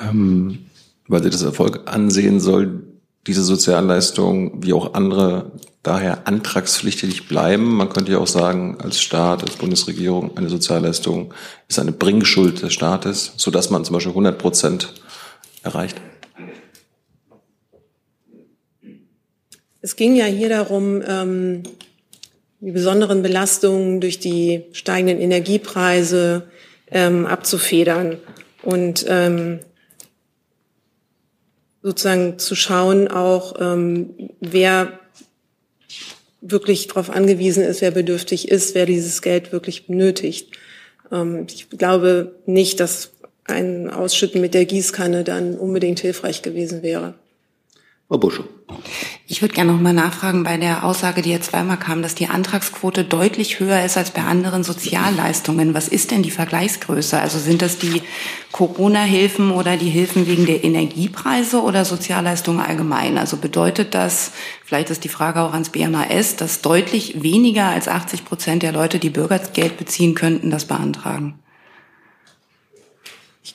[0.00, 0.66] Ähm,
[1.08, 2.84] weil sie das Erfolg ansehen soll,
[3.26, 7.76] diese Sozialleistung wie auch andere daher antragspflichtig bleiben.
[7.76, 11.34] Man könnte ja auch sagen, als Staat, als Bundesregierung, eine Sozialleistung
[11.68, 14.94] ist eine Bringschuld des Staates, sodass man zum Beispiel 100 Prozent
[15.62, 16.00] erreicht.
[19.82, 21.64] Es ging ja hier darum, ähm,
[22.60, 26.44] die besonderen Belastungen durch die steigenden Energiepreise
[26.90, 28.18] ähm, abzufedern
[28.62, 29.58] und ähm,
[31.82, 35.00] sozusagen zu schauen, auch ähm, wer
[36.40, 40.56] wirklich darauf angewiesen ist, wer bedürftig ist, wer dieses Geld wirklich benötigt.
[41.10, 43.10] Ähm, ich glaube nicht, dass
[43.44, 47.14] ein Ausschütten mit der Gießkanne dann unbedingt hilfreich gewesen wäre.
[48.06, 48.44] Frau Busche.
[49.26, 52.28] Ich würde gerne noch mal nachfragen bei der Aussage, die jetzt zweimal kam, dass die
[52.28, 55.74] Antragsquote deutlich höher ist als bei anderen Sozialleistungen.
[55.74, 57.18] Was ist denn die Vergleichsgröße?
[57.18, 58.02] Also sind das die
[58.52, 63.16] Corona-Hilfen oder die Hilfen wegen der Energiepreise oder Sozialleistungen allgemein?
[63.16, 64.32] Also bedeutet das,
[64.64, 68.98] vielleicht ist die Frage auch ans BMAS, dass deutlich weniger als 80 Prozent der Leute,
[68.98, 71.41] die Bürgergeld beziehen könnten, das beantragen?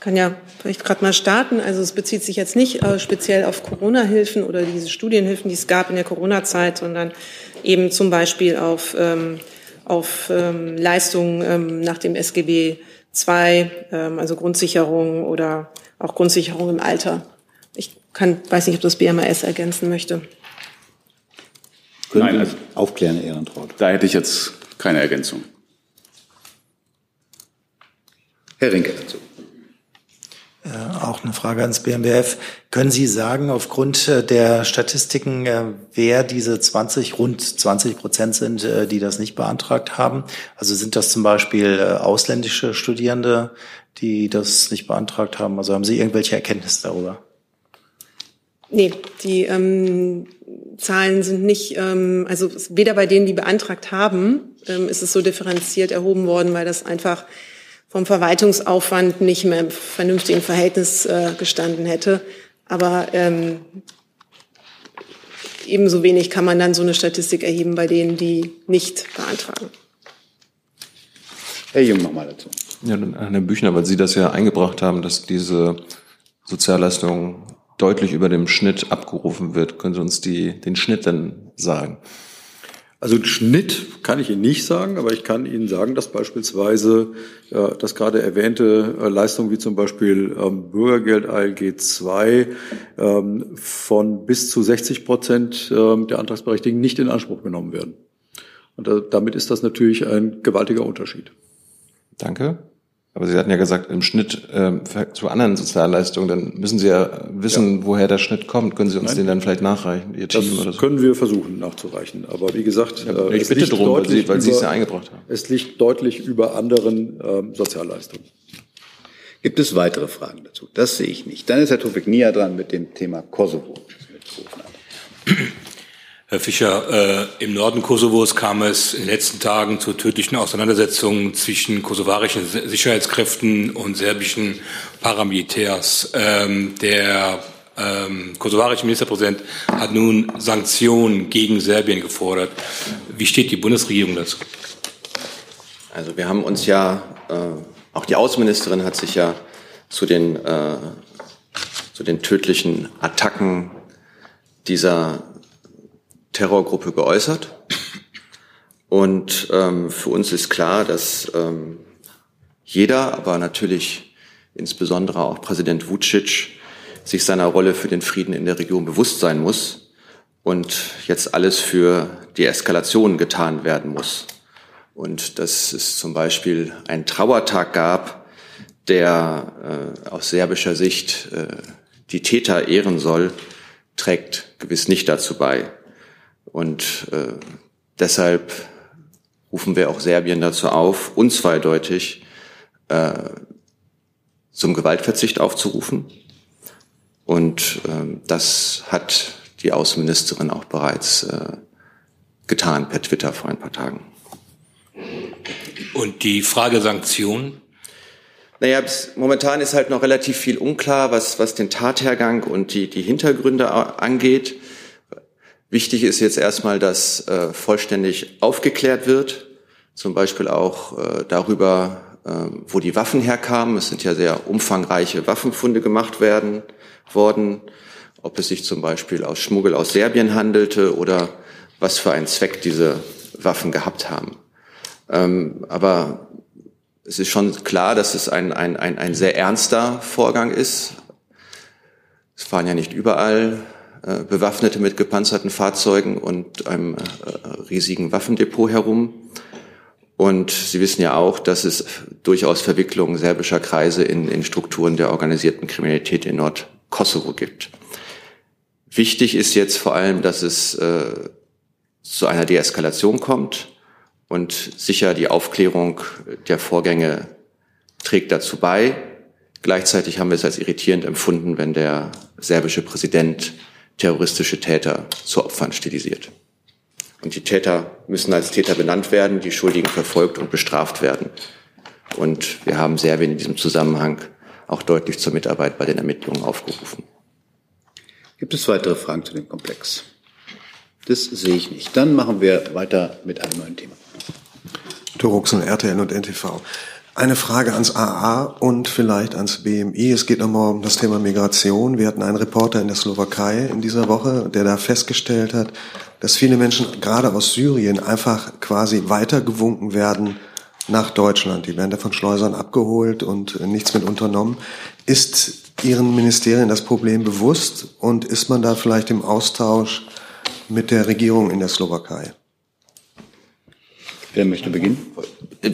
[0.07, 1.59] Ich kann ja vielleicht gerade mal starten.
[1.59, 5.67] Also es bezieht sich jetzt nicht äh, speziell auf Corona-Hilfen oder diese Studienhilfen, die es
[5.67, 7.11] gab in der Corona-Zeit, sondern
[7.61, 9.41] eben zum Beispiel auf, ähm,
[9.83, 12.77] auf ähm, Leistungen ähm, nach dem SGB
[13.27, 17.25] II, ähm, also Grundsicherung oder auch Grundsicherung im Alter.
[17.75, 20.21] Ich kann, weiß nicht, ob das BMAS ergänzen möchte.
[22.11, 23.71] Können Nein, also, aufklären, Ehrentraut.
[23.77, 25.43] Da hätte ich jetzt keine Ergänzung.
[28.57, 29.17] Herr Rinke dazu.
[30.73, 32.37] Äh, auch eine Frage ans BMWF.
[32.71, 38.67] Können Sie sagen, aufgrund äh, der Statistiken, äh, wer diese 20, rund 20 Prozent sind,
[38.91, 40.23] die das nicht beantragt haben?
[40.55, 43.51] Also sind das zum Beispiel ausländische Studierende,
[43.97, 45.57] die das nicht beantragt haben?
[45.57, 47.23] Also haben Sie irgendwelche Erkenntnisse darüber?
[48.69, 48.91] Nee,
[49.23, 50.27] die ähm,
[50.77, 55.21] Zahlen sind nicht, ähm, also weder bei denen, die beantragt haben, ähm, ist es so
[55.21, 57.25] differenziert erhoben worden, weil das einfach
[57.89, 62.21] vom Verwaltungsaufwand nicht mehr im vernünftigen Verhältnis äh, gestanden hätte.
[62.65, 63.61] Aber ähm,
[65.65, 69.69] ebenso wenig kann man dann so eine Statistik erheben bei denen, die nicht beantragen.
[71.71, 72.49] Herr Jung nochmal dazu.
[72.83, 75.77] Ja, Herr Büchner, weil Sie das ja eingebracht haben, dass diese
[76.45, 77.43] Sozialleistung
[77.77, 79.77] deutlich über dem Schnitt abgerufen wird.
[79.79, 81.97] Können Sie uns die, den Schnitt denn sagen?
[82.99, 87.13] Also Schnitt kann ich Ihnen nicht sagen, aber ich kann Ihnen sagen, dass beispielsweise
[87.51, 92.47] äh, das gerade erwähnte äh, Leistungen wie zum Beispiel ähm, Bürgergeld ALG 2
[92.97, 97.93] ähm, von bis zu 60 Prozent ähm, der Antragsberechtigten nicht in Anspruch genommen werden.
[98.77, 101.31] Und äh, damit ist das natürlich ein gewaltiger Unterschied.
[102.17, 102.57] Danke.
[103.17, 104.73] Aber Sie hatten ja gesagt, im Schnitt äh,
[105.13, 107.85] zu anderen Sozialleistungen, dann müssen Sie ja wissen, ja.
[107.87, 108.75] woher der Schnitt kommt.
[108.75, 109.17] Können Sie uns Nein.
[109.17, 110.13] den dann vielleicht nachreichen?
[110.13, 110.77] Ihr Team das oder so?
[110.77, 112.25] können wir versuchen nachzureichen.
[112.29, 115.23] Aber wie gesagt, ja, ich bitte darum, weil Sie, weil Sie es ja eingebracht haben.
[115.29, 118.23] Es liegt deutlich über anderen ähm, Sozialleistungen.
[119.41, 120.67] Gibt es weitere Fragen dazu?
[120.75, 121.49] Das sehe ich nicht.
[121.49, 123.73] Dann ist Herr Tufik Nia dran mit dem Thema Kosovo.
[126.29, 131.33] Herr Fischer, äh, im Norden Kosovos kam es in den letzten Tagen zu tödlichen Auseinandersetzungen
[131.33, 134.59] zwischen kosovarischen Sicherheitskräften und serbischen
[134.99, 136.11] Paramilitärs.
[136.15, 137.41] Ähm, der
[137.77, 142.51] ähm, kosovarische Ministerpräsident hat nun Sanktionen gegen Serbien gefordert.
[143.07, 144.35] Wie steht die Bundesregierung dazu?
[145.95, 147.33] Also wir haben uns ja, äh,
[147.93, 149.33] auch die Außenministerin hat sich ja
[149.87, 150.75] zu den, äh,
[151.93, 153.71] zu den tödlichen Attacken
[154.67, 155.23] dieser
[156.37, 157.49] Terrorgruppe geäußert.
[158.89, 161.79] Und ähm, für uns ist klar, dass ähm,
[162.63, 164.15] jeder, aber natürlich
[164.53, 166.49] insbesondere auch Präsident Vucic,
[167.03, 169.89] sich seiner Rolle für den Frieden in der Region bewusst sein muss
[170.43, 174.27] und jetzt alles für die Eskalation getan werden muss.
[174.93, 178.27] Und dass es zum Beispiel einen Trauertag gab,
[178.87, 181.47] der äh, aus serbischer Sicht äh,
[182.11, 183.31] die Täter ehren soll,
[183.95, 185.71] trägt gewiss nicht dazu bei.
[186.57, 187.33] Und äh,
[187.99, 188.51] deshalb
[189.51, 192.25] rufen wir auch Serbien dazu auf, unzweideutig
[192.87, 193.13] äh,
[194.51, 196.05] zum Gewaltverzicht aufzurufen.
[197.25, 201.57] Und äh, das hat die Außenministerin auch bereits äh,
[202.47, 203.99] getan per Twitter vor ein paar Tagen.
[205.93, 207.61] Und die Frage Sanktionen?
[208.59, 212.89] Naja, bis, momentan ist halt noch relativ viel unklar, was, was den Tathergang und die,
[212.89, 213.69] die Hintergründe
[214.01, 214.55] angeht.
[215.69, 219.47] Wichtig ist jetzt erstmal, dass äh, vollständig aufgeklärt wird,
[219.95, 222.31] zum Beispiel auch äh, darüber, äh,
[222.67, 223.75] wo die Waffen herkamen.
[223.75, 226.63] Es sind ja sehr umfangreiche Waffenfunde gemacht werden
[227.11, 227.61] worden,
[228.21, 231.29] ob es sich zum Beispiel aus Schmuggel aus Serbien handelte oder
[231.79, 233.01] was für einen Zweck diese
[233.37, 234.37] Waffen gehabt haben.
[235.09, 236.27] Ähm, aber
[237.03, 240.93] es ist schon klar, dass es ein, ein, ein, ein sehr ernster Vorgang ist.
[242.35, 243.59] Es fahren ja nicht überall
[244.23, 249.13] Bewaffnete mit gepanzerten Fahrzeugen und einem äh, riesigen Waffendepot herum.
[250.15, 251.85] Und Sie wissen ja auch, dass es
[252.23, 257.69] durchaus Verwicklungen serbischer Kreise in, in Strukturen der organisierten Kriminalität in Nordkosovo gibt.
[258.89, 261.29] Wichtig ist jetzt vor allem, dass es äh,
[262.01, 263.67] zu einer Deeskalation kommt
[264.29, 266.01] und sicher die Aufklärung
[266.47, 267.27] der Vorgänge
[268.03, 268.95] trägt dazu bei.
[269.61, 273.53] Gleichzeitig haben wir es als irritierend empfunden, wenn der serbische Präsident
[273.97, 276.31] terroristische Täter zu Opfern stilisiert.
[277.21, 281.29] Und die Täter müssen als Täter benannt werden, die Schuldigen verfolgt und bestraft werden.
[282.15, 284.21] Und wir haben Serbien in diesem Zusammenhang
[284.67, 287.03] auch deutlich zur Mitarbeit bei den Ermittlungen aufgerufen.
[288.37, 290.03] Gibt es weitere Fragen zu dem Komplex?
[291.07, 291.95] Das sehe ich nicht.
[291.97, 293.95] Dann machen wir weiter mit einem neuen Thema.
[295.17, 296.61] Toruxen, RTN und NTV.
[297.17, 300.11] Eine Frage ans AA und vielleicht ans BMI.
[300.11, 301.97] Es geht nochmal um das Thema Migration.
[301.97, 305.73] Wir hatten einen Reporter in der Slowakei in dieser Woche, der da festgestellt hat,
[306.19, 310.37] dass viele Menschen gerade aus Syrien einfach quasi weitergewunken werden
[310.87, 311.65] nach Deutschland.
[311.65, 314.57] Die werden da von Schleusern abgeholt und nichts mit unternommen.
[315.07, 320.05] Ist Ihren Ministerien das Problem bewusst und ist man da vielleicht im Austausch
[320.69, 322.33] mit der Regierung in der Slowakei?
[324.33, 324.97] Wer möchte beginnen?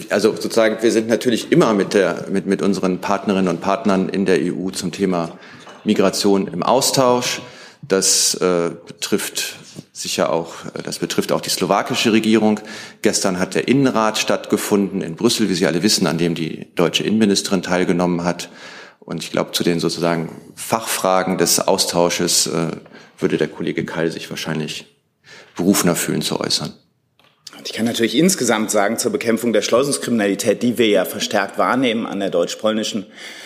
[0.10, 4.26] Also sozusagen, wir sind natürlich immer mit, der, mit, mit unseren Partnerinnen und Partnern in
[4.26, 5.38] der EU zum Thema
[5.84, 7.42] Migration im Austausch.
[7.86, 9.58] Das äh, betrifft
[9.92, 12.62] sicher auch, das betrifft auch die slowakische Regierung.
[13.02, 17.04] Gestern hat der Innenrat stattgefunden in Brüssel, wie Sie alle wissen, an dem die deutsche
[17.04, 18.50] Innenministerin teilgenommen hat.
[19.00, 22.68] Und ich glaube, zu den sozusagen Fachfragen des Austausches äh,
[23.20, 24.86] würde der Kollege Keil sich wahrscheinlich
[25.56, 26.74] berufener fühlen zu äußern.
[27.65, 32.19] Ich kann natürlich insgesamt sagen zur Bekämpfung der Schleusenskriminalität, die wir ja verstärkt wahrnehmen an
[32.19, 33.06] der deutsch-polnischen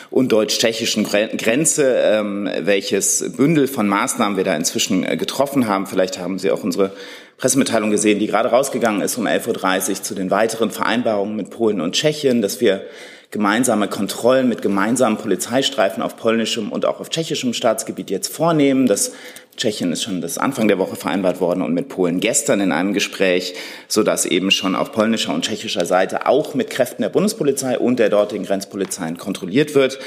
[0.10, 5.86] und deutsch-tschechischen Grenze, ähm, welches Bündel von Maßnahmen wir da inzwischen äh, getroffen haben.
[5.86, 6.94] Vielleicht haben Sie auch unsere
[7.38, 11.80] Pressemitteilung gesehen, die gerade rausgegangen ist um 11.30 Uhr zu den weiteren Vereinbarungen mit Polen
[11.80, 12.82] und Tschechien, dass wir
[13.32, 19.12] gemeinsame Kontrollen mit gemeinsamen Polizeistreifen auf polnischem und auch auf tschechischem Staatsgebiet jetzt vornehmen, dass
[19.58, 22.94] Tschechien ist schon das Anfang der Woche vereinbart worden und mit Polen gestern in einem
[22.94, 23.56] Gespräch,
[23.88, 27.98] so dass eben schon auf polnischer und tschechischer Seite auch mit Kräften der Bundespolizei und
[27.98, 30.00] der dortigen Grenzpolizeien kontrolliert wird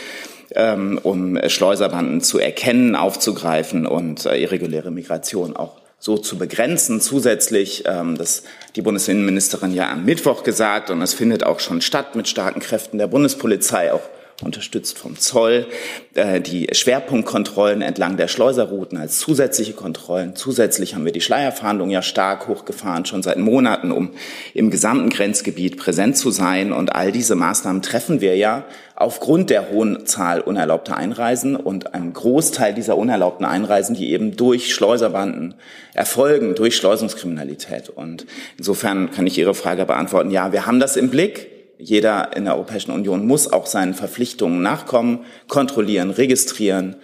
[0.54, 7.00] ähm, um Schleuserbanden zu erkennen, aufzugreifen und äh, irreguläre Migration auch so zu begrenzen.
[7.00, 8.42] Zusätzlich, ähm, das
[8.74, 12.98] die Bundesinnenministerin ja am Mittwoch gesagt, und es findet auch schon statt mit starken Kräften
[12.98, 14.02] der Bundespolizei, auch
[14.42, 15.66] unterstützt vom Zoll,
[16.14, 20.36] äh, die Schwerpunktkontrollen entlang der Schleuserrouten als zusätzliche Kontrollen.
[20.36, 24.10] Zusätzlich haben wir die Schleierfahndung ja stark hochgefahren, schon seit Monaten, um
[24.54, 26.72] im gesamten Grenzgebiet präsent zu sein.
[26.72, 28.64] Und all diese Maßnahmen treffen wir ja
[28.96, 34.74] aufgrund der hohen Zahl unerlaubter Einreisen und einem Großteil dieser unerlaubten Einreisen, die eben durch
[34.74, 35.54] Schleuserbanden
[35.94, 37.88] erfolgen, durch Schleusungskriminalität.
[37.88, 38.26] Und
[38.58, 41.59] insofern kann ich Ihre Frage beantworten, ja, wir haben das im Blick.
[41.80, 46.96] Jeder in der Europäischen Union muss auch seinen Verpflichtungen nachkommen, kontrollieren, registrieren,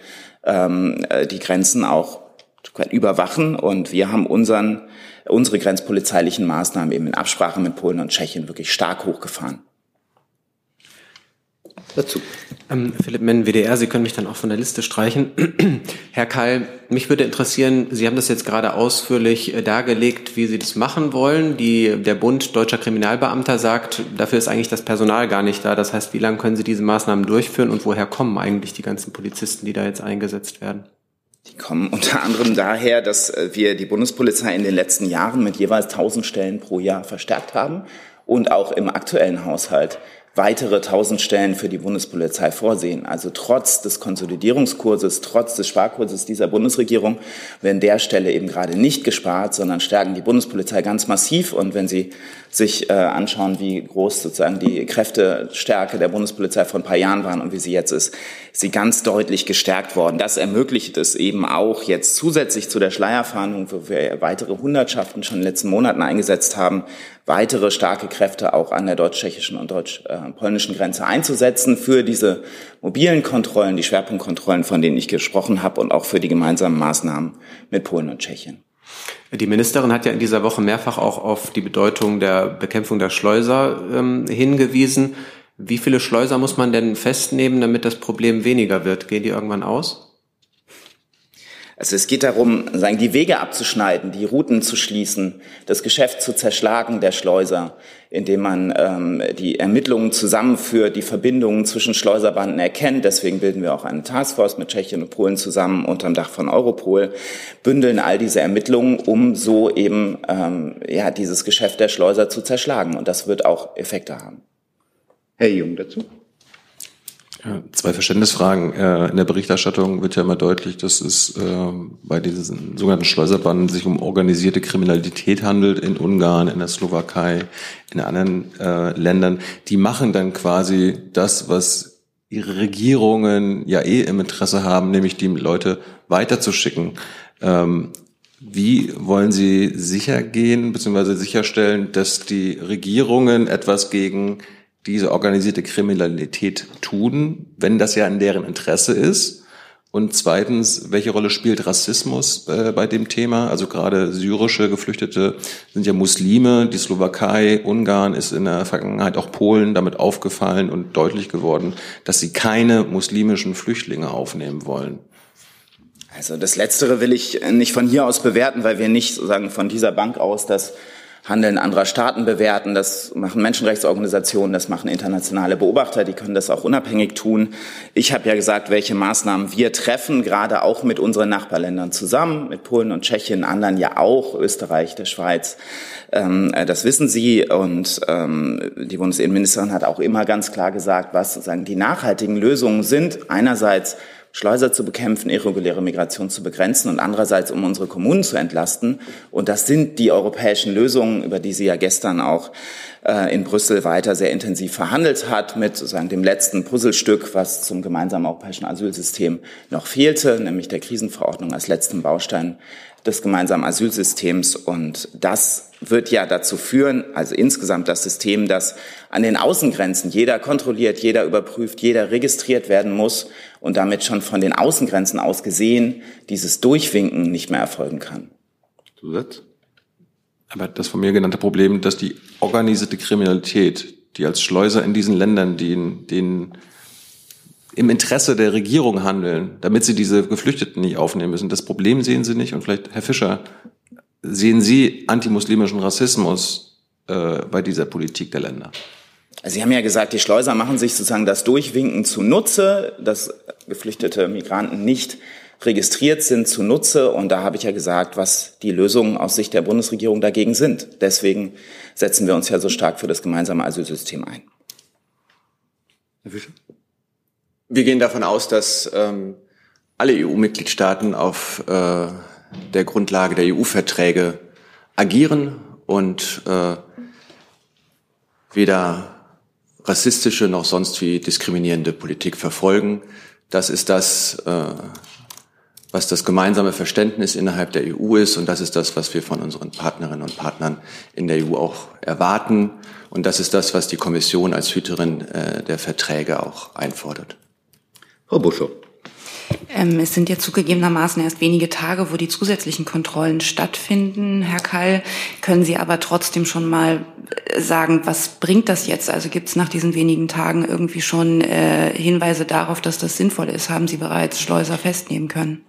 [0.43, 2.21] ähm, äh, die Grenzen auch
[2.91, 3.55] überwachen.
[3.55, 4.87] Und wir haben unseren,
[5.27, 9.66] unsere grenzpolizeilichen Maßnahmen eben in Absprache mit Polen und Tschechien wirklich stark hochgefahren.
[11.95, 12.21] Dazu.
[12.69, 15.31] Ähm, Philipp Menn, WDR, Sie können mich dann auch von der Liste streichen.
[16.11, 20.59] Herr Keil, mich würde interessieren, Sie haben das jetzt gerade ausführlich äh, dargelegt, wie Sie
[20.59, 21.57] das machen wollen.
[21.57, 25.75] Die, der Bund Deutscher Kriminalbeamter sagt, dafür ist eigentlich das Personal gar nicht da.
[25.75, 29.13] Das heißt, wie lange können Sie diese Maßnahmen durchführen und woher kommen eigentlich die ganzen
[29.13, 30.83] Polizisten, die da jetzt eingesetzt werden?
[31.47, 35.55] Die kommen unter anderem daher, dass äh, wir die Bundespolizei in den letzten Jahren mit
[35.55, 37.83] jeweils 1000 Stellen pro Jahr verstärkt haben
[38.25, 39.99] und auch im aktuellen Haushalt
[40.37, 43.05] weitere 1000 Stellen für die Bundespolizei vorsehen.
[43.05, 47.17] Also trotz des Konsolidierungskurses, trotz des Sparkurses dieser Bundesregierung
[47.61, 51.53] werden der Stelle eben gerade nicht gespart, sondern stärken die Bundespolizei ganz massiv.
[51.53, 52.11] Und wenn Sie
[52.57, 57.39] sich äh, anschauen, wie groß sozusagen die Kräftestärke der Bundespolizei vor ein paar Jahren waren
[57.39, 58.15] und wie sie jetzt ist,
[58.51, 60.17] ist sie ganz deutlich gestärkt worden.
[60.17, 65.37] Das ermöglicht es eben auch jetzt zusätzlich zu der Schleierfahndung, wo wir weitere Hundertschaften schon
[65.37, 66.83] in den letzten Monaten eingesetzt haben,
[67.25, 72.43] weitere starke Kräfte auch an der deutsch-tschechischen und deutsch-polnischen Grenze einzusetzen für diese
[72.81, 77.35] mobilen Kontrollen, die Schwerpunktkontrollen, von denen ich gesprochen habe und auch für die gemeinsamen Maßnahmen
[77.69, 78.63] mit Polen und Tschechien.
[79.31, 83.09] Die Ministerin hat ja in dieser Woche mehrfach auch auf die Bedeutung der Bekämpfung der
[83.09, 85.15] Schleuser ähm, hingewiesen.
[85.57, 89.07] Wie viele Schleuser muss man denn festnehmen, damit das Problem weniger wird?
[89.07, 90.06] Gehen die irgendwann aus?
[91.79, 96.35] Also es geht darum, sagen, die Wege abzuschneiden, die Routen zu schließen, das Geschäft zu
[96.35, 97.77] zerschlagen der Schleuser,
[98.09, 103.05] indem man ähm, die Ermittlungen zusammenführt, die Verbindungen zwischen Schleuserbanden erkennt.
[103.05, 107.13] Deswegen bilden wir auch eine Taskforce mit Tschechien und Polen zusammen unterm Dach von Europol,
[107.61, 112.97] bündeln all diese Ermittlungen, um so eben ähm, ja dieses Geschäft der Schleuser zu zerschlagen.
[112.97, 114.41] Und das wird auch Effekte haben.
[115.35, 116.03] Herr Jung dazu.
[117.71, 118.73] Zwei Verständnisfragen.
[118.73, 123.69] Äh, in der Berichterstattung wird ja immer deutlich, dass es ähm, bei diesen sogenannten Schleuserbanden
[123.69, 127.45] sich um organisierte Kriminalität handelt in Ungarn, in der Slowakei,
[127.93, 129.39] in anderen äh, Ländern.
[129.67, 135.27] Die machen dann quasi das, was ihre Regierungen ja eh im Interesse haben, nämlich die
[135.27, 136.93] Leute weiterzuschicken.
[137.41, 137.91] Ähm,
[138.39, 141.15] wie wollen Sie sicher gehen bzw.
[141.15, 144.39] sicherstellen, dass die Regierungen etwas gegen
[144.87, 149.43] diese organisierte Kriminalität tun, wenn das ja in deren Interesse ist?
[149.91, 153.49] Und zweitens, welche Rolle spielt Rassismus äh, bei dem Thema?
[153.49, 155.37] Also gerade syrische Geflüchtete
[155.73, 156.67] sind ja Muslime.
[156.67, 161.73] Die Slowakei, Ungarn ist in der Vergangenheit auch Polen damit aufgefallen und deutlich geworden,
[162.03, 164.99] dass sie keine muslimischen Flüchtlinge aufnehmen wollen.
[166.15, 169.69] Also das Letztere will ich nicht von hier aus bewerten, weil wir nicht sozusagen von
[169.69, 170.73] dieser Bank aus das
[171.27, 172.73] Handeln anderer Staaten bewerten.
[172.73, 177.53] Das machen Menschenrechtsorganisationen, das machen internationale Beobachter, die können das auch unabhängig tun.
[177.93, 182.63] Ich habe ja gesagt, welche Maßnahmen wir treffen, gerade auch mit unseren Nachbarländern zusammen, mit
[182.63, 185.57] Polen und Tschechien, anderen ja auch, Österreich, der Schweiz.
[186.13, 191.13] Ähm, äh, das wissen Sie und ähm, die Bundesinnenministerin hat auch immer ganz klar gesagt,
[191.13, 193.29] was sozusagen die nachhaltigen Lösungen sind.
[193.29, 193.97] Einerseits
[194.31, 198.99] Schleuser zu bekämpfen, irreguläre Migration zu begrenzen und andererseits, um unsere Kommunen zu entlasten.
[199.31, 202.51] Und das sind die europäischen Lösungen, über die sie ja gestern auch
[203.03, 207.81] äh, in Brüssel weiter sehr intensiv verhandelt hat, mit sozusagen dem letzten Puzzlestück, was zum
[207.81, 212.57] gemeinsamen europäischen Asylsystem noch fehlte, nämlich der Krisenverordnung als letzten Baustein
[213.07, 214.55] des gemeinsamen Asylsystems.
[214.55, 218.75] Und das wird ja dazu führen, also insgesamt das System, dass
[219.09, 223.27] an den Außengrenzen jeder kontrolliert, jeder überprüft, jeder registriert werden muss
[223.59, 228.31] und damit schon von den Außengrenzen aus gesehen dieses Durchwinken nicht mehr erfolgen kann.
[228.99, 229.43] Zusatz?
[230.49, 235.15] Aber das von mir genannte Problem, dass die organisierte Kriminalität, die als Schleuser in diesen
[235.15, 236.53] Ländern, die in, den
[237.77, 241.47] im Interesse der Regierung handeln, damit sie diese Geflüchteten nicht aufnehmen müssen.
[241.47, 242.55] Das Problem sehen Sie nicht.
[242.55, 243.41] Und vielleicht, Herr Fischer,
[244.23, 248.71] sehen Sie antimuslimischen Rassismus äh, bei dieser Politik der Länder?
[249.43, 253.31] Sie haben ja gesagt, die Schleuser machen sich sozusagen das Durchwinken zunutze, dass
[253.67, 255.19] geflüchtete Migranten nicht
[255.61, 257.11] registriert sind zunutze.
[257.11, 261.01] Und da habe ich ja gesagt, was die Lösungen aus Sicht der Bundesregierung dagegen sind.
[261.01, 261.53] Deswegen
[261.93, 264.41] setzen wir uns ja so stark für das gemeinsame Asylsystem ein.
[266.23, 266.49] Herr Fischer?
[267.69, 269.35] Wir gehen davon aus, dass ähm,
[269.97, 272.07] alle EU-Mitgliedstaaten auf äh,
[272.73, 274.39] der Grundlage der EU-Verträge
[274.95, 276.77] agieren und äh,
[278.53, 279.15] weder
[279.83, 283.01] rassistische noch sonst wie diskriminierende Politik verfolgen.
[283.49, 284.65] Das ist das, äh,
[285.91, 289.41] was das gemeinsame Verständnis innerhalb der EU ist und das ist das, was wir von
[289.41, 290.77] unseren Partnerinnen und Partnern
[291.13, 292.71] in der EU auch erwarten
[293.09, 297.37] und das ist das, was die Kommission als Hüterin äh, der Verträge auch einfordert.
[298.27, 298.69] Frau Buschow.
[299.69, 304.41] Ähm, es sind ja zugegebenermaßen erst wenige Tage, wo die zusätzlichen Kontrollen stattfinden.
[304.41, 305.03] Herr Kall,
[305.41, 307.05] können Sie aber trotzdem schon mal
[307.45, 309.09] äh, sagen, was bringt das jetzt?
[309.09, 313.47] Also gibt es nach diesen wenigen Tagen irgendwie schon äh, Hinweise darauf, dass das sinnvoll
[313.47, 313.69] ist?
[313.69, 315.63] Haben Sie bereits Schleuser festnehmen können?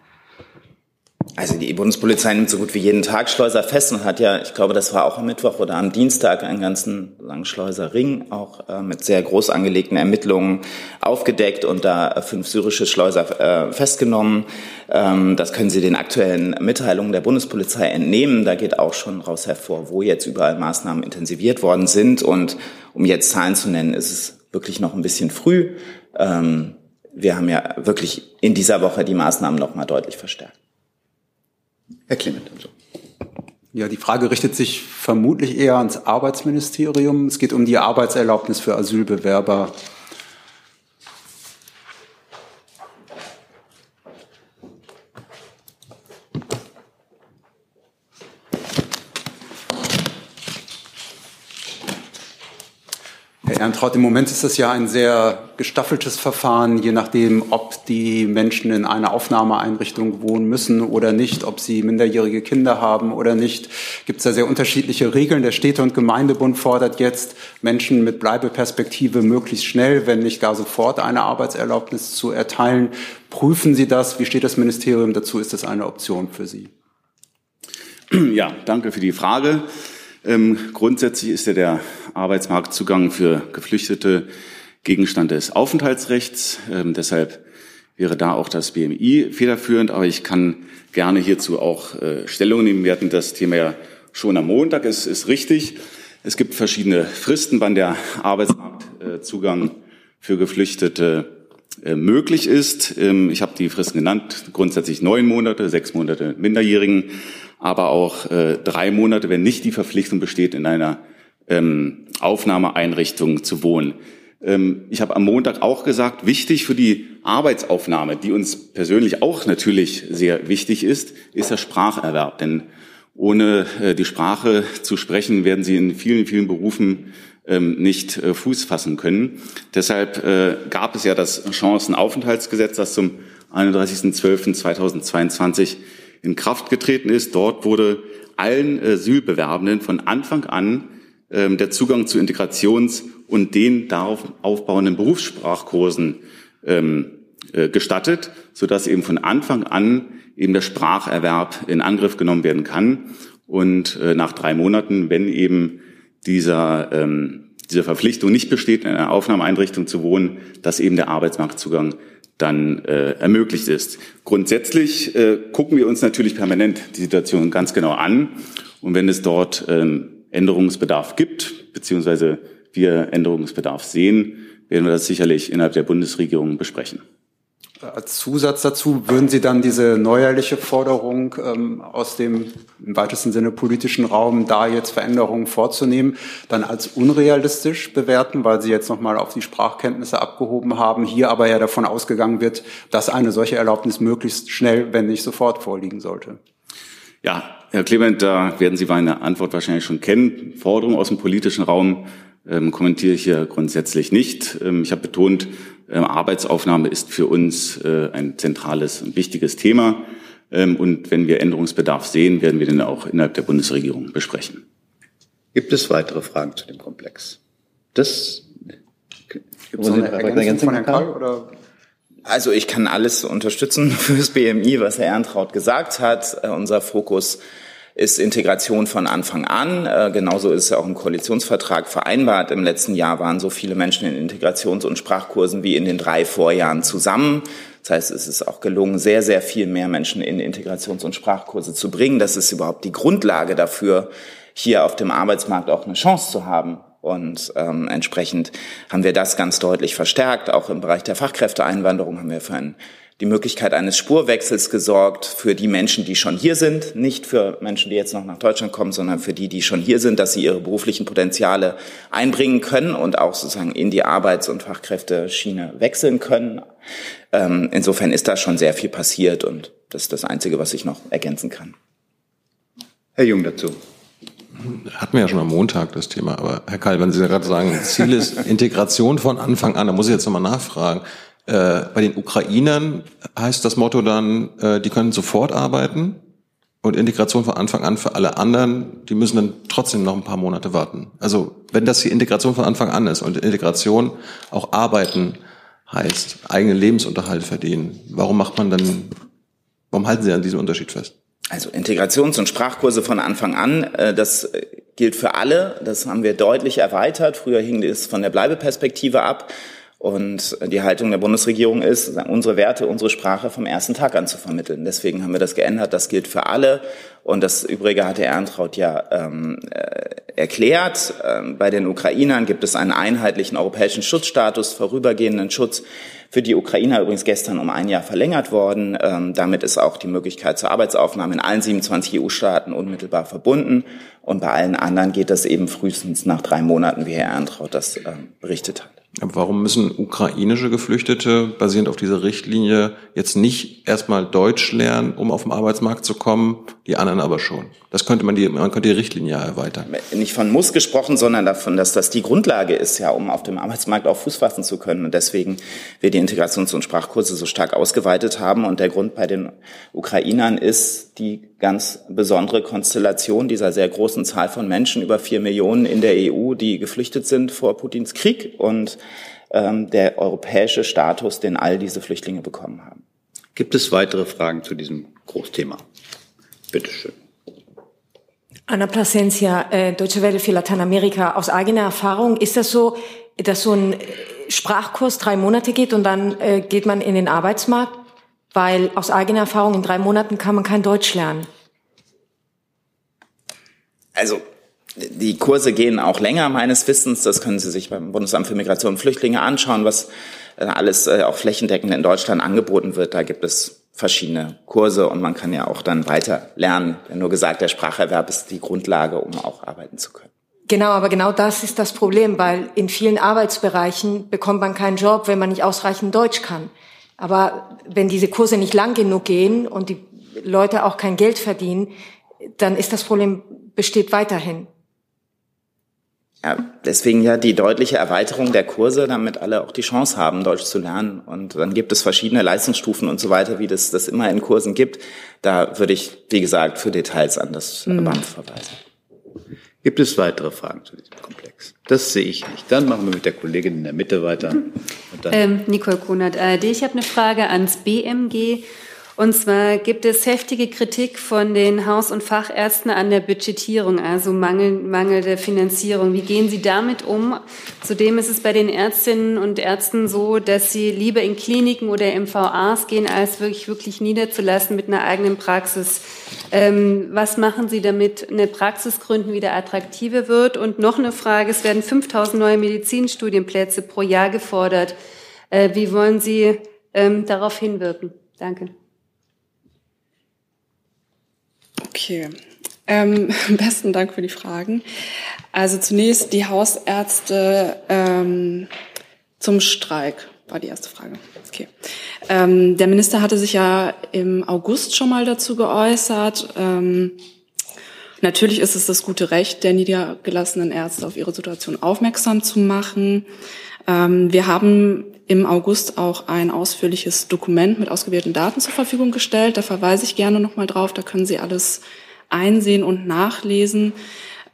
[1.37, 4.55] Also die Bundespolizei nimmt so gut wie jeden Tag Schleuser fest und hat ja, ich
[4.55, 8.83] glaube, das war auch am Mittwoch oder am Dienstag einen ganzen langen Schleuserring auch äh,
[8.83, 10.63] mit sehr groß angelegten Ermittlungen
[11.01, 14.47] aufgedeckt und da äh, fünf syrische Schleuser äh, festgenommen.
[14.91, 18.45] Ähm, das können Sie den aktuellen Mitteilungen der Bundespolizei entnehmen.
[18.45, 22.23] Da geht auch schon raus hervor, wo jetzt überall Maßnahmen intensiviert worden sind.
[22.23, 22.57] Und
[22.95, 25.77] um jetzt Zahlen zu nennen, ist es wirklich noch ein bisschen früh.
[26.19, 26.75] Ähm,
[27.15, 30.59] wir haben ja wirklich in dieser Woche die Maßnahmen noch mal deutlich verstärkt.
[32.07, 32.51] Herr Clement.
[32.55, 32.69] Also.
[33.73, 37.27] Ja, die Frage richtet sich vermutlich eher ans Arbeitsministerium.
[37.27, 39.73] Es geht um die Arbeitserlaubnis für Asylbewerber.
[53.59, 58.25] Herr Erntraut, im Moment ist das ja ein sehr gestaffeltes Verfahren, je nachdem, ob die
[58.25, 63.69] Menschen in einer Aufnahmeeinrichtung wohnen müssen oder nicht, ob sie minderjährige Kinder haben oder nicht.
[64.07, 65.43] Gibt es da sehr unterschiedliche Regeln.
[65.43, 71.01] Der Städte- und Gemeindebund fordert jetzt, Menschen mit Bleibeperspektive möglichst schnell, wenn nicht gar sofort,
[71.01, 72.91] eine Arbeitserlaubnis zu erteilen.
[73.29, 74.21] Prüfen Sie das?
[74.21, 75.41] Wie steht das Ministerium dazu?
[75.41, 76.69] Ist das eine Option für Sie?
[78.13, 79.65] Ja, danke für die Frage.
[80.25, 81.81] Ähm, grundsätzlich ist ja der
[82.15, 84.29] Arbeitsmarktzugang für Geflüchtete
[84.85, 86.61] Gegenstand des Aufenthaltsrechts.
[86.73, 87.45] Ähm, deshalb
[87.97, 89.91] wäre da auch das BMI federführend.
[89.91, 90.57] Aber ich kann
[90.93, 92.85] gerne hierzu auch äh, Stellung nehmen.
[92.85, 93.75] Wir hatten das Thema ja
[94.13, 94.85] schon am Montag.
[94.85, 95.77] Es ist richtig.
[96.25, 99.71] Es gibt verschiedene Fristen, wann der Arbeitsmarktzugang
[100.21, 101.27] für Geflüchtete
[101.85, 102.97] äh, möglich ist.
[102.99, 104.47] Ähm, ich habe die Fristen genannt.
[104.53, 107.05] Grundsätzlich neun Monate, sechs Monate Minderjährigen
[107.59, 110.99] aber auch äh, drei Monate, wenn nicht die Verpflichtung besteht, in einer
[111.49, 113.95] ähm, Aufnahmeeinrichtung zu wohnen.
[114.41, 119.47] Ähm, ich habe am Montag auch gesagt, wichtig für die Arbeitsaufnahme, die uns persönlich auch
[119.47, 122.39] natürlich sehr wichtig ist, ist der Spracherwerb.
[122.39, 122.65] Denn
[123.15, 127.13] ohne äh, die Sprache zu sprechen, werden Sie in vielen, vielen Berufen
[127.49, 129.43] ähm, nicht äh, Fuß fassen können.
[129.75, 133.17] Deshalb äh, gab es ja das Chancenaufenthaltsgesetz, das zum
[133.53, 135.79] 31.12.2022
[136.23, 137.35] in Kraft getreten ist.
[137.35, 138.03] Dort wurde
[138.37, 140.85] allen Asylbewerbenden von Anfang an
[141.31, 146.17] ähm, der Zugang zu Integrations- und den darauf aufbauenden Berufssprachkursen
[146.65, 147.07] ähm,
[147.53, 150.07] äh, gestattet, sodass eben von Anfang an
[150.37, 153.11] eben der Spracherwerb in Angriff genommen werden kann.
[153.47, 155.81] Und äh, nach drei Monaten, wenn eben
[156.27, 161.95] dieser, ähm, diese Verpflichtung nicht besteht, in einer Aufnahmeeinrichtung zu wohnen, dass eben der Arbeitsmarktzugang
[162.39, 163.99] dann äh, ermöglicht ist.
[164.25, 168.29] Grundsätzlich äh, gucken wir uns natürlich permanent die Situation ganz genau an.
[168.81, 172.39] Und wenn es dort ähm, Änderungsbedarf gibt, beziehungsweise
[172.73, 177.01] wir Änderungsbedarf sehen, werden wir das sicherlich innerhalb der Bundesregierung besprechen.
[177.81, 182.47] Als Zusatz dazu würden Sie dann diese neuerliche Forderung ähm, aus dem
[182.85, 186.17] im weitesten Sinne politischen Raum, da jetzt Veränderungen vorzunehmen,
[186.49, 191.47] dann als unrealistisch bewerten, weil Sie jetzt nochmal auf die Sprachkenntnisse abgehoben haben, hier aber
[191.47, 196.39] ja davon ausgegangen wird, dass eine solche Erlaubnis möglichst schnell, wenn nicht sofort vorliegen sollte?
[197.23, 200.55] Ja, Herr Clement, da werden Sie meine Antwort wahrscheinlich schon kennen.
[200.57, 202.07] Forderungen aus dem politischen Raum
[202.49, 204.59] ähm, kommentiere ich hier grundsätzlich nicht.
[204.63, 205.47] Ähm, ich habe betont,
[205.91, 210.05] Arbeitsaufnahme ist für uns äh, ein zentrales und wichtiges Thema.
[210.51, 214.67] Ähm, und wenn wir Änderungsbedarf sehen, werden wir den auch innerhalb der Bundesregierung besprechen.
[215.55, 217.41] Gibt es weitere Fragen zu dem Komplex?
[217.95, 218.45] Das
[219.29, 221.51] Gibt es eine Ergänzung von Herrn Karl, oder?
[222.23, 226.39] Also ich kann alles unterstützen fürs BMI, was Herr Erntraut gesagt hat.
[226.45, 227.39] Uh, unser Fokus
[227.99, 229.85] ist Integration von Anfang an.
[229.85, 232.53] Äh, genauso ist es auch im Koalitionsvertrag vereinbart.
[232.53, 236.25] Im letzten Jahr waren so viele Menschen in Integrations- und Sprachkursen wie in den drei
[236.25, 237.43] Vorjahren zusammen.
[237.83, 241.75] Das heißt, es ist auch gelungen, sehr, sehr viel mehr Menschen in Integrations- und Sprachkurse
[241.75, 242.21] zu bringen.
[242.21, 244.11] Das ist überhaupt die Grundlage dafür,
[244.55, 246.79] hier auf dem Arbeitsmarkt auch eine Chance zu haben.
[247.01, 248.53] Und ähm, entsprechend
[248.91, 250.51] haben wir das ganz deutlich verstärkt.
[250.51, 252.77] Auch im Bereich der Fachkräfteeinwanderung haben wir für einen
[253.21, 257.91] die Möglichkeit eines Spurwechsels gesorgt für die Menschen, die schon hier sind, nicht für Menschen,
[257.91, 260.45] die jetzt noch nach Deutschland kommen, sondern für die, die schon hier sind, dass sie
[260.45, 261.77] ihre beruflichen Potenziale
[262.11, 266.63] einbringen können und auch sozusagen in die Arbeits- und Fachkräfteschiene wechseln können.
[267.33, 270.85] Ähm, insofern ist da schon sehr viel passiert und das ist das Einzige, was ich
[270.85, 271.75] noch ergänzen kann.
[273.15, 273.75] Herr Jung dazu.
[274.93, 277.79] Hatten wir ja schon am Montag das Thema, aber Herr Kall, wenn Sie gerade sagen,
[277.83, 281.03] Ziel ist Integration von Anfang an, da muss ich jetzt nochmal nachfragen.
[281.49, 283.05] Äh, bei den Ukrainern
[283.39, 286.17] heißt das Motto dann, äh, die können sofort arbeiten
[286.83, 290.37] und Integration von Anfang an für alle anderen, die müssen dann trotzdem noch ein paar
[290.37, 291.11] Monate warten.
[291.21, 294.13] Also wenn das die Integration von Anfang an ist und Integration
[294.51, 295.39] auch arbeiten
[295.91, 299.09] heißt, eigenen Lebensunterhalt verdienen, warum macht man dann,
[299.91, 301.15] warum halten Sie an diesem Unterschied fest?
[301.49, 304.51] Also Integrations- und Sprachkurse von Anfang an, äh, das
[304.97, 305.81] gilt für alle.
[305.83, 307.39] Das haben wir deutlich erweitert.
[307.39, 309.51] Früher hing es von der Bleibeperspektive ab.
[309.99, 314.39] Und die Haltung der Bundesregierung ist, unsere Werte, unsere Sprache vom ersten Tag an zu
[314.39, 314.85] vermitteln.
[314.85, 315.93] Deswegen haben wir das geändert.
[315.93, 316.81] Das gilt für alle.
[317.25, 321.15] Und das Übrige hat Herr Erntraut ja ähm, äh, erklärt.
[321.25, 325.83] Ähm, bei den Ukrainern gibt es einen einheitlichen europäischen Schutzstatus, vorübergehenden Schutz
[326.31, 328.97] für die Ukrainer übrigens gestern um ein Jahr verlängert worden.
[329.01, 333.85] Ähm, damit ist auch die Möglichkeit zur Arbeitsaufnahme in allen 27 EU-Staaten unmittelbar verbunden.
[334.23, 337.97] Und bei allen anderen geht das eben frühestens nach drei Monaten, wie Herr Erntraut das
[337.97, 338.98] ähm, berichtet hat.
[339.21, 345.33] Aber warum müssen ukrainische Geflüchtete basierend auf dieser Richtlinie jetzt nicht erstmal Deutsch lernen, um
[345.33, 347.67] auf den Arbeitsmarkt zu kommen, die anderen aber schon?
[347.91, 349.87] Das könnte man die, man könnte die Richtlinie erweitern.
[350.13, 353.59] Nicht von muss gesprochen, sondern davon, dass das die Grundlage ist, ja, um auf dem
[353.59, 355.07] Arbeitsmarkt auch Fuß fassen zu können.
[355.07, 355.57] Und deswegen
[356.01, 358.65] wir die Integrations- und Sprachkurse so stark ausgeweitet haben.
[358.65, 359.51] Und der Grund bei den
[359.93, 365.87] Ukrainern ist die ganz besondere Konstellation dieser sehr großen Zahl von Menschen, über vier Millionen
[365.87, 368.99] in der EU, die geflüchtet sind vor Putins Krieg und
[369.51, 373.05] ähm, der europäische Status, den all diese Flüchtlinge bekommen haben.
[373.55, 375.79] Gibt es weitere Fragen zu diesem Großthema?
[376.71, 377.13] Bitte schön.
[378.67, 381.35] Anna Plasencia, äh, Deutsche Welle für Lateinamerika.
[381.35, 382.97] Aus eigener Erfahrung ist das so,
[383.39, 383.97] dass so ein
[384.49, 387.99] Sprachkurs drei Monate geht und dann äh, geht man in den Arbeitsmarkt?
[388.53, 391.47] Weil aus eigener Erfahrung in drei Monaten kann man kein Deutsch lernen.
[394.15, 394.41] Also
[394.97, 397.23] die Kurse gehen auch länger meines Wissens.
[397.23, 400.09] Das können Sie sich beim Bundesamt für Migration und Flüchtlinge anschauen, was
[400.57, 403.15] äh, alles äh, auch flächendeckend in Deutschland angeboten wird.
[403.15, 406.97] Da gibt es verschiedene Kurse und man kann ja auch dann weiter lernen.
[407.13, 410.31] Nur gesagt, der Spracherwerb ist die Grundlage, um auch arbeiten zu können.
[410.69, 415.27] Genau, aber genau das ist das Problem, weil in vielen Arbeitsbereichen bekommt man keinen Job,
[415.27, 416.71] wenn man nicht ausreichend Deutsch kann.
[417.19, 419.99] Aber wenn diese Kurse nicht lang genug gehen und die
[420.43, 421.89] Leute auch kein Geld verdienen,
[422.57, 423.43] dann ist das Problem
[423.75, 424.67] besteht weiterhin.
[426.45, 430.63] Ja, deswegen ja die deutliche Erweiterung der Kurse, damit alle auch die Chance haben, Deutsch
[430.63, 431.21] zu lernen.
[431.21, 434.75] Und dann gibt es verschiedene Leistungsstufen und so weiter, wie das, das immer in Kursen
[434.75, 435.01] gibt.
[435.43, 438.05] Da würde ich, wie gesagt, für Details an das mhm.
[438.05, 438.75] BAMF verweisen.
[439.89, 441.73] Gibt es weitere Fragen zu diesem Komplex?
[441.87, 442.71] Das sehe ich nicht.
[442.71, 444.55] Dann machen wir mit der Kollegin in der Mitte weiter.
[445.33, 446.65] Ähm, Nicole Kunert, ARD.
[446.65, 448.65] Ich habe eine Frage ans BMG.
[449.19, 454.33] Und zwar gibt es heftige Kritik von den Haus- und Fachärzten an der Budgetierung, also
[454.33, 456.13] Mangel, mangelnde Finanzierung.
[456.13, 457.37] Wie gehen Sie damit um?
[457.83, 462.07] Zudem ist es bei den Ärztinnen und Ärzten so, dass sie lieber in Kliniken oder
[462.15, 466.01] MVAs gehen, als wirklich, wirklich niederzulassen mit einer eigenen Praxis.
[466.53, 470.57] Ähm, was machen Sie, damit eine Praxisgründen wieder attraktiver wird?
[470.57, 471.51] Und noch eine Frage.
[471.51, 474.95] Es werden 5000 neue Medizinstudienplätze pro Jahr gefordert.
[475.51, 476.61] Äh, wie wollen Sie
[476.95, 478.13] ähm, darauf hinwirken?
[478.39, 478.78] Danke.
[481.89, 482.29] Okay.
[482.87, 484.83] Ähm, besten Dank für die Fragen.
[485.53, 488.69] Also zunächst die Hausärzte ähm,
[489.39, 491.15] zum Streik war die erste Frage.
[491.47, 491.69] Okay.
[492.29, 496.55] Ähm, der Minister hatte sich ja im August schon mal dazu geäußert.
[496.57, 497.13] Ähm,
[498.23, 503.27] natürlich ist es das gute Recht der niedergelassenen Ärzte, auf ihre Situation aufmerksam zu machen.
[503.87, 509.59] Ähm, wir haben im August auch ein ausführliches Dokument mit ausgewählten Daten zur Verfügung gestellt.
[509.59, 510.95] Da verweise ich gerne nochmal drauf.
[510.95, 511.83] Da können Sie alles
[512.31, 513.93] einsehen und nachlesen.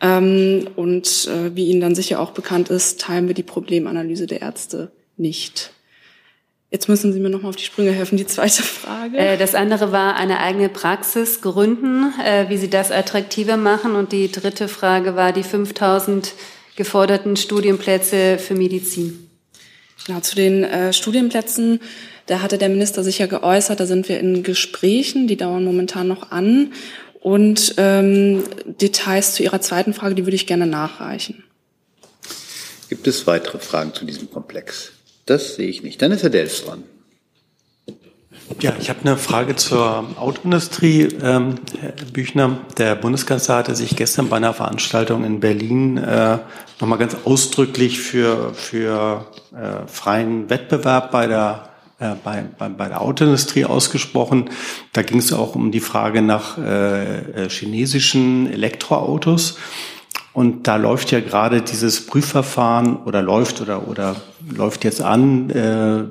[0.00, 4.42] Ähm, und äh, wie Ihnen dann sicher auch bekannt ist, teilen wir die Problemanalyse der
[4.42, 5.70] Ärzte nicht.
[6.70, 8.16] Jetzt müssen Sie mir noch mal auf die Sprünge helfen.
[8.16, 9.16] Die zweite Frage.
[9.16, 13.94] Äh, das andere war eine eigene Praxis gründen, äh, wie Sie das attraktiver machen.
[13.94, 16.32] Und die dritte Frage war die 5000
[16.74, 19.23] geforderten Studienplätze für Medizin.
[20.06, 21.80] Genau, zu den äh, Studienplätzen,
[22.26, 26.08] da hatte der Minister sich ja geäußert, da sind wir in Gesprächen, die dauern momentan
[26.08, 26.72] noch an.
[27.20, 31.44] Und ähm, Details zu Ihrer zweiten Frage, die würde ich gerne nachreichen.
[32.90, 34.92] Gibt es weitere Fragen zu diesem Komplex?
[35.24, 36.02] Das sehe ich nicht.
[36.02, 36.82] Dann ist Herr Delfs dran.
[38.60, 41.08] Ja, ich habe eine Frage zur Autoindustrie.
[41.22, 46.38] Ähm, Herr Büchner, der Bundeskanzler hatte sich gestern bei einer Veranstaltung in Berlin äh,
[46.80, 53.02] nochmal ganz ausdrücklich für, für äh, freien Wettbewerb bei der, äh, bei, bei, bei der
[53.02, 54.50] Autoindustrie ausgesprochen.
[54.92, 59.58] Da ging es auch um die Frage nach äh, äh, chinesischen Elektroautos.
[60.32, 64.16] Und da läuft ja gerade dieses Prüfverfahren oder läuft oder, oder
[64.48, 66.04] läuft jetzt an, äh,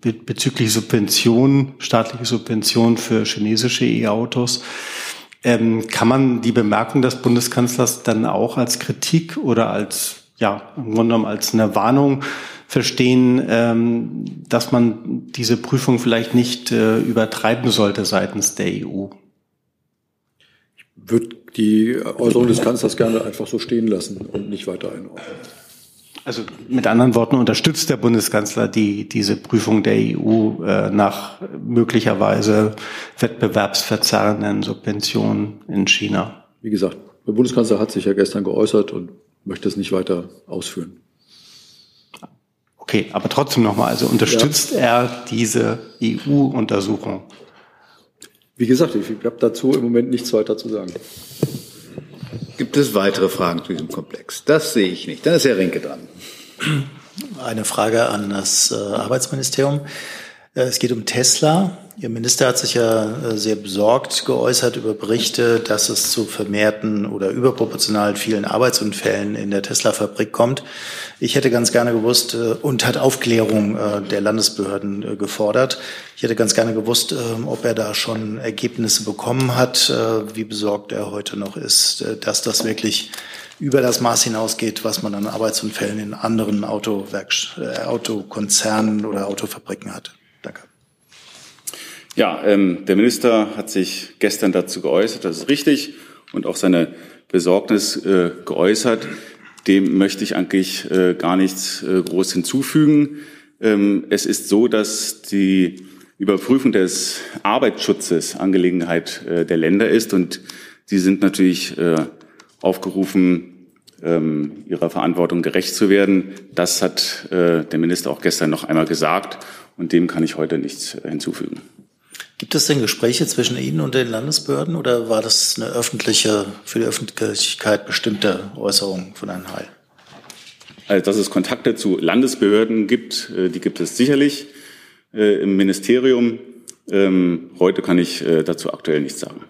[0.00, 4.62] bezüglich Subventionen, staatliche Subventionen für chinesische E-Autos.
[5.44, 10.94] Ähm, kann man die Bemerkung des Bundeskanzlers dann auch als Kritik oder als, ja, im
[10.94, 12.22] Grunde genommen als eine Warnung
[12.66, 19.06] verstehen, ähm, dass man diese Prüfung vielleicht nicht äh, übertreiben sollte seitens der EU?
[20.76, 25.24] Ich würde die Äußerung des Kanzlers gerne einfach so stehen lassen und nicht weiter einordnen.
[26.28, 32.76] Also mit anderen Worten unterstützt der Bundeskanzler die, diese Prüfung der EU äh, nach möglicherweise
[33.18, 36.44] wettbewerbsverzerrenden Subventionen in China.
[36.60, 39.08] Wie gesagt, der Bundeskanzler hat sich ja gestern geäußert und
[39.46, 41.00] möchte es nicht weiter ausführen.
[42.76, 44.80] Okay, aber trotzdem nochmal, also unterstützt ja.
[44.80, 47.22] er diese EU-Untersuchung?
[48.54, 50.92] Wie gesagt, ich habe dazu im Moment nichts weiter zu sagen.
[52.56, 54.44] Gibt es weitere Fragen zu diesem Komplex?
[54.44, 55.24] Das sehe ich nicht.
[55.24, 56.00] Dann ist Herr Rinke dran.
[57.44, 59.80] Eine Frage an das äh, Arbeitsministerium.
[60.54, 61.78] Äh, es geht um Tesla.
[62.00, 67.06] Ihr Minister hat sich ja äh, sehr besorgt geäußert über Berichte, dass es zu vermehrten
[67.06, 70.62] oder überproportional vielen Arbeitsunfällen in der Tesla-Fabrik kommt.
[71.18, 73.76] Ich hätte ganz gerne gewusst und hat Aufklärung
[74.08, 75.80] der Landesbehörden gefordert.
[76.16, 79.92] Ich hätte ganz gerne gewusst, ähm, ob er da schon Ergebnisse bekommen hat,
[80.34, 83.10] wie besorgt er heute noch ist, dass das wirklich
[83.60, 89.92] über das Maß hinausgeht, was man an Arbeitsunfällen in anderen Autowerk äh, Autokonzernen oder Autofabriken
[89.94, 90.17] hat.
[92.18, 95.94] Ja, ähm, der Minister hat sich gestern dazu geäußert, das ist richtig,
[96.32, 96.88] und auch seine
[97.28, 99.06] Besorgnis äh, geäußert.
[99.68, 103.18] Dem möchte ich eigentlich äh, gar nichts äh, groß hinzufügen.
[103.60, 105.86] Ähm, es ist so, dass die
[106.18, 110.40] Überprüfung des Arbeitsschutzes Angelegenheit äh, der Länder ist und
[110.86, 112.04] sie sind natürlich äh,
[112.60, 113.68] aufgerufen,
[114.02, 116.32] ähm, ihrer Verantwortung gerecht zu werden.
[116.52, 119.38] Das hat äh, der Minister auch gestern noch einmal gesagt
[119.76, 121.60] und dem kann ich heute nichts äh, hinzufügen.
[122.38, 126.78] Gibt es denn Gespräche zwischen Ihnen und den Landesbehörden oder war das eine öffentliche, für
[126.78, 129.68] die Öffentlichkeit bestimmte Äußerung von Herrn Heil?
[130.86, 134.46] Also, dass es Kontakte zu Landesbehörden gibt, äh, die gibt es sicherlich
[135.12, 136.38] äh, im Ministerium.
[136.88, 139.44] Ähm, heute kann ich äh, dazu aktuell nichts sagen.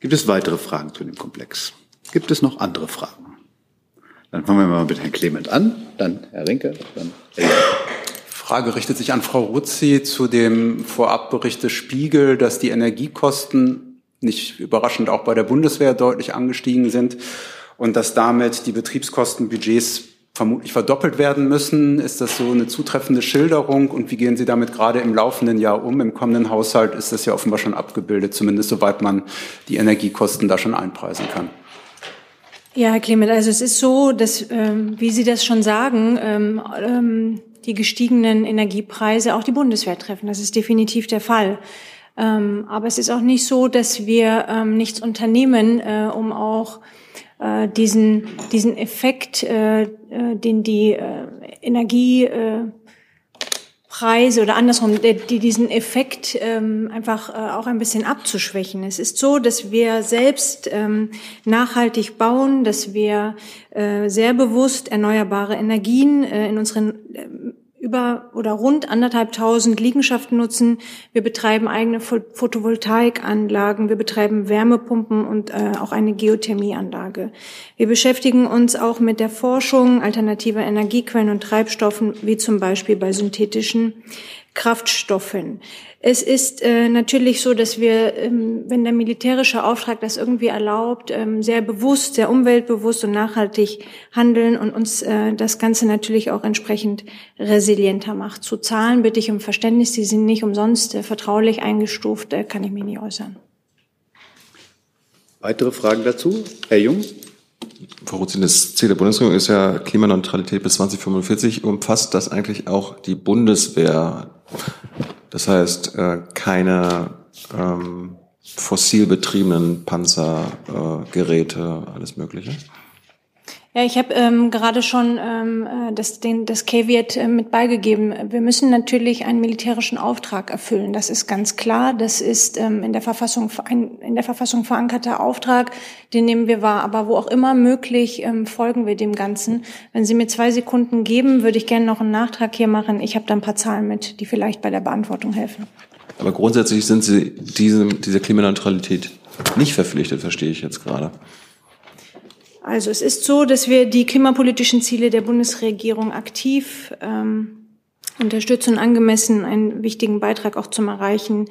[0.00, 1.74] Gibt es weitere Fragen zu dem Komplex?
[2.10, 3.36] Gibt es noch andere Fragen?
[4.30, 7.97] Dann fangen wir mal mit Herrn Clement an, dann Herr Rinke, dann Herr Rinke.
[8.48, 14.58] Frage richtet sich an Frau Ruzzi zu dem Vorabbericht des Spiegel, dass die Energiekosten nicht
[14.58, 17.18] überraschend auch bei der Bundeswehr deutlich angestiegen sind
[17.76, 21.98] und dass damit die Betriebskostenbudgets vermutlich verdoppelt werden müssen.
[21.98, 25.84] Ist das so eine zutreffende Schilderung und wie gehen Sie damit gerade im laufenden Jahr
[25.84, 26.00] um?
[26.00, 29.24] Im kommenden Haushalt ist das ja offenbar schon abgebildet, zumindest soweit man
[29.68, 31.50] die Energiekosten da schon einpreisen kann.
[32.74, 36.62] Ja, Herr Clement, also es ist so, dass, ähm, wie Sie das schon sagen, ähm,
[36.80, 40.26] ähm, die gestiegenen Energiepreise auch die Bundeswehr treffen.
[40.26, 41.58] Das ist definitiv der Fall.
[42.16, 46.80] Ähm, aber es ist auch nicht so, dass wir ähm, nichts unternehmen, äh, um auch
[47.38, 50.96] äh, diesen, diesen Effekt, äh, den die
[51.60, 52.72] Energiepreise
[54.42, 58.82] oder andersrum, die, die diesen Effekt ähm, einfach auch ein bisschen abzuschwächen.
[58.82, 60.70] Es ist so, dass wir selbst
[61.44, 63.36] nachhaltig bauen, dass wir
[64.06, 67.47] sehr bewusst erneuerbare Energien in unseren
[67.88, 70.78] über oder rund anderthalbtausend Liegenschaften nutzen.
[71.14, 77.32] Wir betreiben eigene Photovoltaikanlagen, wir betreiben Wärmepumpen und äh, auch eine Geothermieanlage.
[77.78, 83.12] Wir beschäftigen uns auch mit der Forschung alternativer Energiequellen und Treibstoffen, wie zum Beispiel bei
[83.12, 83.94] synthetischen
[84.58, 85.60] Kraftstoffen.
[86.00, 91.12] Es ist äh, natürlich so, dass wir, ähm, wenn der militärische Auftrag das irgendwie erlaubt,
[91.12, 96.42] ähm, sehr bewusst, sehr umweltbewusst und nachhaltig handeln und uns äh, das Ganze natürlich auch
[96.42, 97.04] entsprechend
[97.38, 98.42] resilienter macht.
[98.42, 102.64] Zu Zahlen bitte ich um Verständnis, die sind nicht umsonst äh, vertraulich eingestuft, äh, kann
[102.64, 103.36] ich mich nicht äußern.
[105.38, 106.42] Weitere Fragen dazu?
[106.68, 107.04] Herr Jung?
[108.06, 111.62] Frau Ruzin, das Ziel der Bundesregierung ist ja Klimaneutralität bis 2045.
[111.62, 114.34] Umfasst das eigentlich auch die Bundeswehr?
[115.30, 117.10] Das heißt, äh, keine
[117.56, 122.56] ähm, fossil betriebenen Panzergeräte, äh, alles Mögliche?
[123.78, 128.12] Ja, ich habe ähm, gerade schon ähm, äh, das, den, das Caveat äh, mit beigegeben.
[128.28, 130.92] Wir müssen natürlich einen militärischen Auftrag erfüllen.
[130.92, 131.94] Das ist ganz klar.
[131.94, 135.70] Das ist ähm, in, der Verfassung, ein in der Verfassung verankerter Auftrag.
[136.12, 136.82] Den nehmen wir wahr.
[136.82, 139.62] Aber wo auch immer möglich, ähm, folgen wir dem Ganzen.
[139.92, 143.00] Wenn Sie mir zwei Sekunden geben, würde ich gerne noch einen Nachtrag hier machen.
[143.00, 145.68] Ich habe da ein paar Zahlen mit, die vielleicht bei der Beantwortung helfen.
[146.18, 149.12] Aber grundsätzlich sind Sie diesem, dieser Klimaneutralität
[149.54, 151.12] nicht verpflichtet, verstehe ich jetzt gerade.
[152.68, 157.66] Also es ist so, dass wir die klimapolitischen Ziele der Bundesregierung aktiv ähm,
[158.18, 161.48] unterstützen angemessen einen wichtigen Beitrag auch zum Erreichen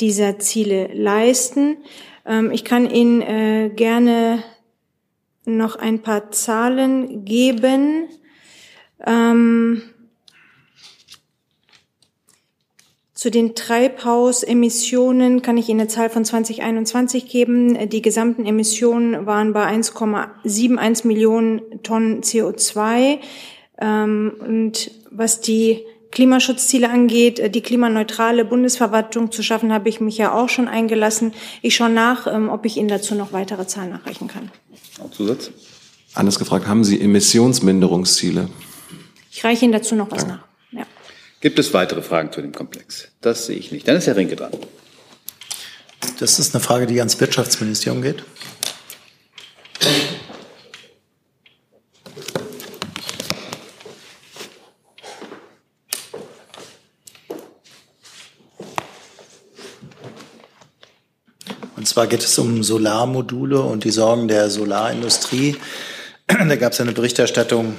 [0.00, 1.76] dieser Ziele leisten.
[2.26, 4.42] Ähm, ich kann Ihnen äh, gerne
[5.44, 8.08] noch ein paar Zahlen geben.
[9.06, 9.82] Ähm,
[13.16, 17.88] Zu den Treibhausemissionen kann ich Ihnen eine Zahl von 2021 geben.
[17.88, 23.16] Die gesamten Emissionen waren bei 1,71 Millionen Tonnen CO2.
[23.80, 30.18] Ähm, und was die Klimaschutzziele angeht, äh, die klimaneutrale Bundesverwaltung zu schaffen, habe ich mich
[30.18, 31.32] ja auch schon eingelassen.
[31.62, 34.50] Ich schaue nach, ähm, ob ich Ihnen dazu noch weitere Zahlen nachreichen kann.
[35.10, 35.52] Zusatz?
[36.12, 38.50] Anders gefragt, haben Sie Emissionsminderungsziele?
[39.30, 40.34] Ich reiche Ihnen dazu noch was Danke.
[40.34, 40.55] nach.
[41.40, 43.08] Gibt es weitere Fragen zu dem Komplex?
[43.20, 43.86] Das sehe ich nicht.
[43.86, 44.52] Dann ist Herr Rinke dran.
[46.18, 48.24] Das ist eine Frage, die ans Wirtschaftsministerium geht.
[61.76, 65.56] Und zwar geht es um Solarmodule und die Sorgen der Solarindustrie.
[66.26, 67.76] Da gab es eine Berichterstattung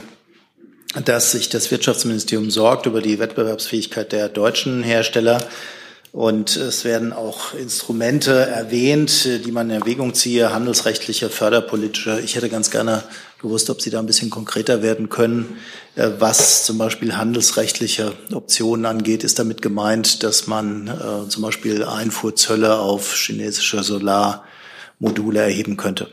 [1.05, 5.43] dass sich das Wirtschaftsministerium sorgt über die Wettbewerbsfähigkeit der deutschen Hersteller.
[6.11, 12.21] Und es werden auch Instrumente erwähnt, die man in Erwägung ziehe, handelsrechtliche, förderpolitische.
[12.21, 13.03] Ich hätte ganz gerne
[13.39, 15.57] gewusst, ob Sie da ein bisschen konkreter werden können,
[15.95, 19.23] äh, was zum Beispiel handelsrechtliche Optionen angeht.
[19.23, 26.07] Ist damit gemeint, dass man äh, zum Beispiel Einfuhrzölle auf chinesische Solarmodule erheben könnte?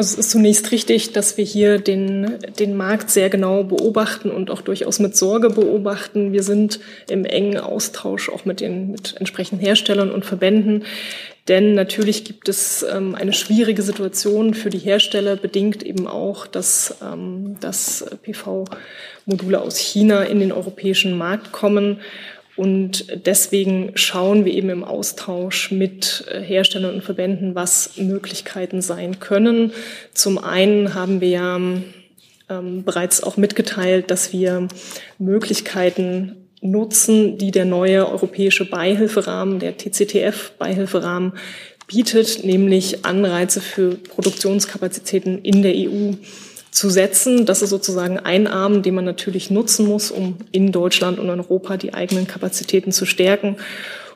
[0.00, 4.50] Also es ist zunächst richtig, dass wir hier den, den Markt sehr genau beobachten und
[4.50, 6.32] auch durchaus mit Sorge beobachten.
[6.32, 6.80] Wir sind
[7.10, 10.84] im engen Austausch auch mit den mit entsprechenden Herstellern und Verbänden.
[11.48, 16.96] Denn natürlich gibt es ähm, eine schwierige Situation für die Hersteller, bedingt eben auch, dass,
[17.02, 22.00] ähm, dass PV-Module aus China in den europäischen Markt kommen.
[22.60, 29.18] Und deswegen schauen wir eben im Austausch mit äh, Herstellern und Verbänden, was Möglichkeiten sein
[29.18, 29.72] können.
[30.12, 34.68] Zum einen haben wir ja ähm, bereits auch mitgeteilt, dass wir
[35.18, 41.32] Möglichkeiten nutzen, die der neue europäische Beihilferahmen, der TCTF-Beihilferahmen
[41.86, 46.12] bietet, nämlich Anreize für Produktionskapazitäten in der EU
[46.70, 47.46] zu setzen.
[47.46, 51.76] Das ist sozusagen ein Arm, den man natürlich nutzen muss, um in Deutschland und Europa
[51.76, 53.56] die eigenen Kapazitäten zu stärken.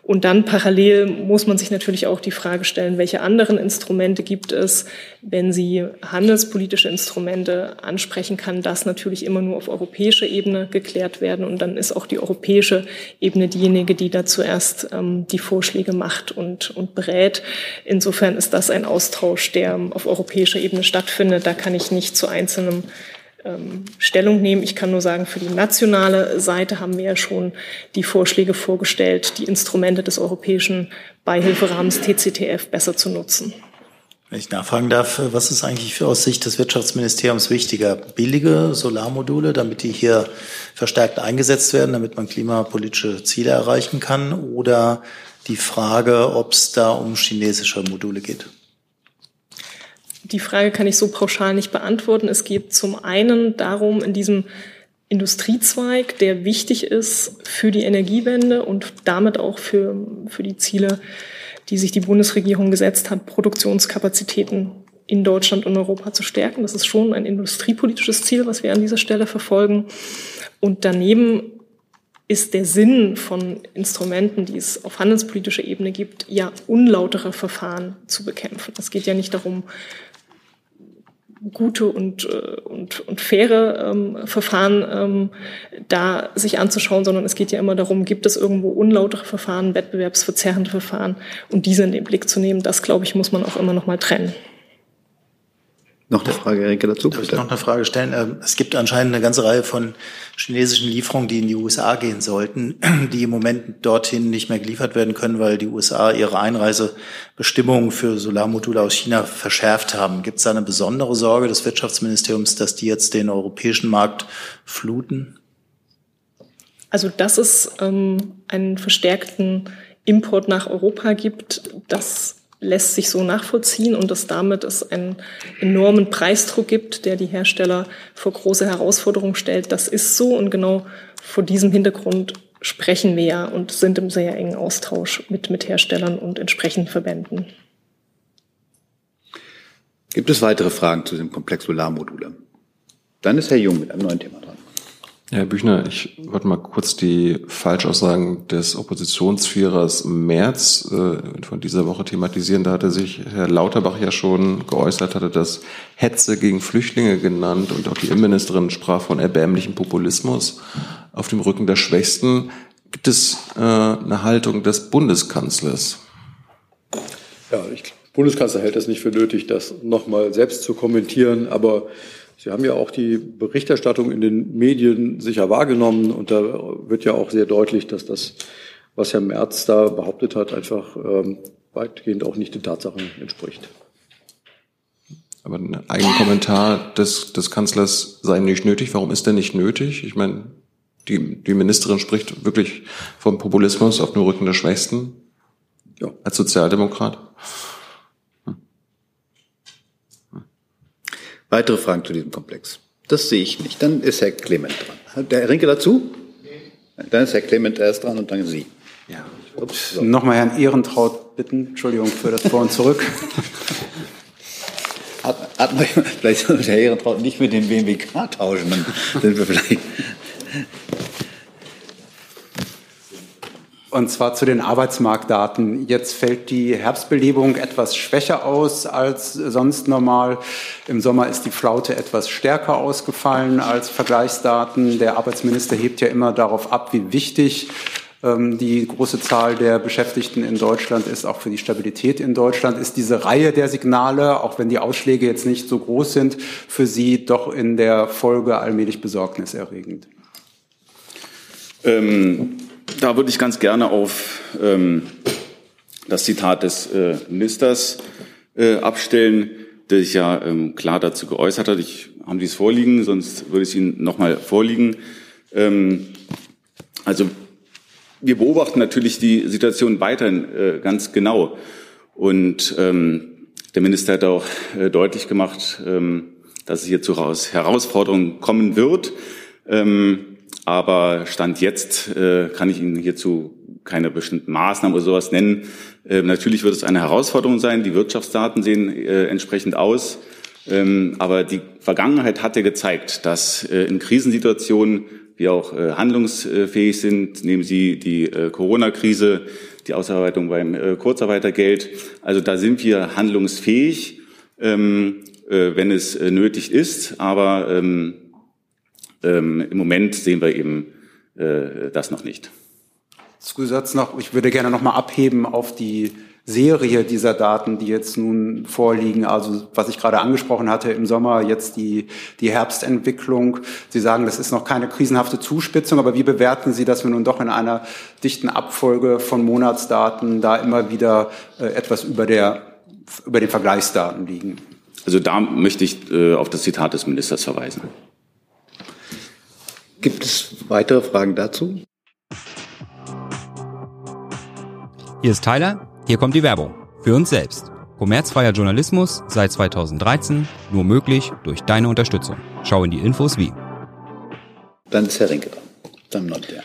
[0.04, 4.52] Und dann parallel muss man sich natürlich auch die Frage stellen, welche anderen Instrumente gibt
[4.52, 4.84] es,
[5.22, 11.46] wenn Sie handelspolitische Instrumente ansprechen, kann das natürlich immer nur auf europäischer Ebene geklärt werden.
[11.46, 12.84] Und dann ist auch die europäische
[13.18, 17.42] Ebene diejenige, die da zuerst ähm, die Vorschläge macht und, und berät.
[17.86, 21.46] Insofern ist das ein Austausch, der auf europäischer Ebene stattfindet.
[21.46, 22.84] Da kann ich nicht zu einzelnen
[23.44, 24.62] ähm, Stellung nehmen.
[24.62, 27.52] Ich kann nur sagen, für die nationale Seite haben wir ja schon
[27.94, 30.90] die Vorschläge vorgestellt, die Instrumente des europäischen
[31.24, 33.54] Beihilferahmens TCTF besser zu nutzen.
[34.30, 37.94] Wenn ich nachfragen darf, was ist eigentlich für aus Sicht des Wirtschaftsministeriums wichtiger?
[37.94, 40.28] Billige Solarmodule, damit die hier
[40.74, 44.32] verstärkt eingesetzt werden, damit man klimapolitische Ziele erreichen kann?
[44.32, 45.02] Oder
[45.46, 48.46] die Frage, ob es da um chinesische Module geht?
[50.24, 52.28] Die Frage kann ich so pauschal nicht beantworten.
[52.28, 54.44] Es geht zum einen darum, in diesem
[55.08, 59.94] Industriezweig, der wichtig ist für die Energiewende und damit auch für,
[60.28, 60.98] für die Ziele,
[61.68, 64.72] die sich die Bundesregierung gesetzt hat, Produktionskapazitäten
[65.06, 66.62] in Deutschland und Europa zu stärken.
[66.62, 69.86] Das ist schon ein industriepolitisches Ziel, was wir an dieser Stelle verfolgen.
[70.60, 71.52] Und daneben
[72.26, 78.24] ist der Sinn von Instrumenten, die es auf handelspolitischer Ebene gibt, ja unlautere Verfahren zu
[78.24, 78.72] bekämpfen.
[78.78, 79.64] Es geht ja nicht darum,
[81.52, 85.30] gute und, äh, und, und faire ähm, Verfahren ähm,
[85.88, 90.70] da sich anzuschauen, sondern es geht ja immer darum, gibt es irgendwo unlautere Verfahren, wettbewerbsverzerrende
[90.70, 91.16] Verfahren
[91.50, 93.86] und diese in den Blick zu nehmen, das, glaube ich, muss man auch immer noch
[93.86, 94.32] mal trennen.
[96.10, 97.08] Noch eine Frage, Enrique, dazu?
[97.08, 98.12] Darf ich noch eine Frage stellen?
[98.14, 99.94] Ähm, es gibt anscheinend eine ganze Reihe von
[100.36, 102.76] chinesischen Lieferungen, die in die USA gehen sollten,
[103.12, 108.18] die im Moment dorthin nicht mehr geliefert werden können, weil die USA ihre Einreisebestimmungen für
[108.18, 110.22] Solarmodule aus China verschärft haben.
[110.22, 114.26] Gibt es da eine besondere Sorge des Wirtschaftsministeriums, dass die jetzt den europäischen Markt
[114.66, 115.38] fluten?
[116.90, 119.70] Also, dass es ähm, einen verstärkten
[120.04, 125.16] Import nach Europa gibt, das lässt sich so nachvollziehen und dass damit es einen
[125.60, 129.70] enormen Preisdruck gibt, der die Hersteller vor große Herausforderungen stellt.
[129.70, 130.86] Das ist so und genau
[131.22, 136.18] vor diesem Hintergrund sprechen wir ja und sind im sehr engen Austausch mit, mit Herstellern
[136.18, 137.46] und entsprechenden Verbänden.
[140.14, 142.34] Gibt es weitere Fragen zu dem Komplex Solarmodule?
[143.20, 144.53] Dann ist Herr Jung mit einem neuen Thema dran.
[145.34, 152.04] Herr Büchner, ich wollte mal kurz die Falschaussagen des Oppositionsführers Merz äh, von dieser Woche
[152.04, 152.62] thematisieren.
[152.62, 155.62] Da hatte sich Herr Lauterbach ja schon geäußert, hatte das
[155.96, 160.60] Hetze gegen Flüchtlinge genannt und auch die Innenministerin sprach von erbärmlichem Populismus
[161.12, 162.52] auf dem Rücken der Schwächsten.
[162.92, 165.98] Gibt es äh, eine Haltung des Bundeskanzlers?
[167.50, 171.88] Ja, ich, Bundeskanzler hält es nicht für nötig, das nochmal selbst zu kommentieren, aber
[172.36, 176.42] Sie haben ja auch die Berichterstattung in den Medien sicher wahrgenommen und da
[176.88, 178.34] wird ja auch sehr deutlich, dass das,
[178.96, 181.38] was Herr Merz da behauptet hat, einfach ähm,
[181.72, 183.68] weitgehend auch nicht den Tatsachen entspricht.
[185.42, 188.94] Aber ein eigener Kommentar des, des Kanzlers sei nicht nötig.
[188.94, 190.02] Warum ist der nicht nötig?
[190.02, 190.44] Ich meine,
[191.06, 192.84] die, die Ministerin spricht wirklich
[193.18, 195.12] vom Populismus auf dem Rücken der Schwächsten.
[196.00, 196.08] Ja.
[196.24, 197.18] Als Sozialdemokrat.
[201.54, 202.80] Weitere Fragen zu diesem Komplex?
[203.06, 203.80] Das sehe ich nicht.
[203.80, 204.74] Dann ist Herr Clement
[205.14, 205.28] dran.
[205.28, 206.10] Der Herr Rinke dazu?
[206.96, 208.66] Dann ist Herr Clement erst dran und dann Sie.
[209.06, 209.24] Ja.
[209.54, 210.02] Ups, so.
[210.02, 211.68] Nochmal Herrn Ehrentraut bitten.
[211.68, 213.06] Entschuldigung für das Vor und Zurück.
[215.22, 219.46] hat, hat man, vielleicht soll der Ehrentraut nicht mit dem BMWK tauschen, dann sind wir
[219.46, 219.80] vielleicht
[223.94, 225.86] Und zwar zu den Arbeitsmarktdaten.
[225.86, 230.38] Jetzt fällt die Herbstbelebung etwas schwächer aus als sonst normal.
[230.88, 234.98] Im Sommer ist die Flaute etwas stärker ausgefallen als Vergleichsdaten.
[234.98, 237.68] Der Arbeitsminister hebt ja immer darauf ab, wie wichtig
[238.24, 242.78] ähm, die große Zahl der Beschäftigten in Deutschland ist, auch für die Stabilität in Deutschland.
[242.78, 246.88] Ist diese Reihe der Signale, auch wenn die Ausschläge jetzt nicht so groß sind, für
[246.88, 250.08] Sie doch in der Folge allmählich besorgniserregend?
[251.84, 252.56] Ähm
[253.00, 255.02] da würde ich ganz gerne auf ähm,
[256.08, 257.98] das Zitat des äh, Ministers
[258.56, 259.50] äh, abstellen,
[259.90, 261.78] der sich ja ähm, klar dazu geäußert hat.
[261.78, 264.96] Ich haben Sie es vorliegen, sonst würde ich es Ihnen nochmal vorliegen.
[265.52, 266.06] Ähm,
[267.04, 267.28] also
[268.20, 271.58] wir beobachten natürlich die Situation weiterhin äh, ganz genau.
[272.14, 274.46] Und ähm, der Minister hat auch
[274.78, 276.32] äh, deutlich gemacht, ähm,
[276.64, 279.12] dass es hier zu Herausforderungen kommen wird.
[279.68, 280.33] Ähm,
[280.64, 283.54] aber Stand jetzt äh, kann ich Ihnen hierzu
[283.84, 285.68] keine bestimmten Maßnahmen oder sowas nennen.
[286.08, 287.82] Äh, natürlich wird es eine Herausforderung sein.
[287.82, 290.18] Die Wirtschaftsdaten sehen äh, entsprechend aus.
[290.66, 295.04] Ähm, aber die Vergangenheit hat ja gezeigt, dass äh, in Krisensituationen
[295.36, 297.44] wir auch äh, handlungsfähig sind.
[297.44, 299.42] Nehmen Sie die äh, Corona-Krise,
[299.86, 301.90] die Ausarbeitung beim äh, Kurzarbeitergeld.
[302.22, 304.20] Also da sind wir handlungsfähig,
[304.58, 307.20] ähm, äh, wenn es äh, nötig ist.
[307.20, 308.14] Aber ähm,
[309.24, 310.92] ähm, Im Moment sehen wir eben
[311.36, 312.50] äh, das noch nicht.
[313.38, 316.12] Zusatz noch, ich würde gerne noch mal abheben auf die
[316.46, 319.24] Serie dieser Daten, die jetzt nun vorliegen.
[319.24, 322.08] Also was ich gerade angesprochen hatte im Sommer, jetzt die,
[322.40, 323.60] die Herbstentwicklung.
[323.88, 327.24] Sie sagen, das ist noch keine krisenhafte Zuspitzung, aber wie bewerten Sie, dass wir nun
[327.24, 327.82] doch in einer
[328.22, 332.62] dichten Abfolge von Monatsdaten da immer wieder äh, etwas über, der,
[333.24, 334.58] über den Vergleichsdaten liegen?
[335.06, 337.82] Also da möchte ich äh, auf das Zitat des Ministers verweisen.
[340.04, 341.80] Gibt es weitere Fragen dazu?
[345.22, 346.74] Hier ist Tyler, hier kommt die Werbung.
[347.02, 347.72] Für uns selbst.
[347.98, 352.36] Kommerzfreier Journalismus seit 2013, nur möglich durch deine Unterstützung.
[352.64, 353.50] Schau in die Infos wie.
[354.90, 355.62] Dann ist Herr Rinke dran.
[356.10, 356.62] Dann noch der.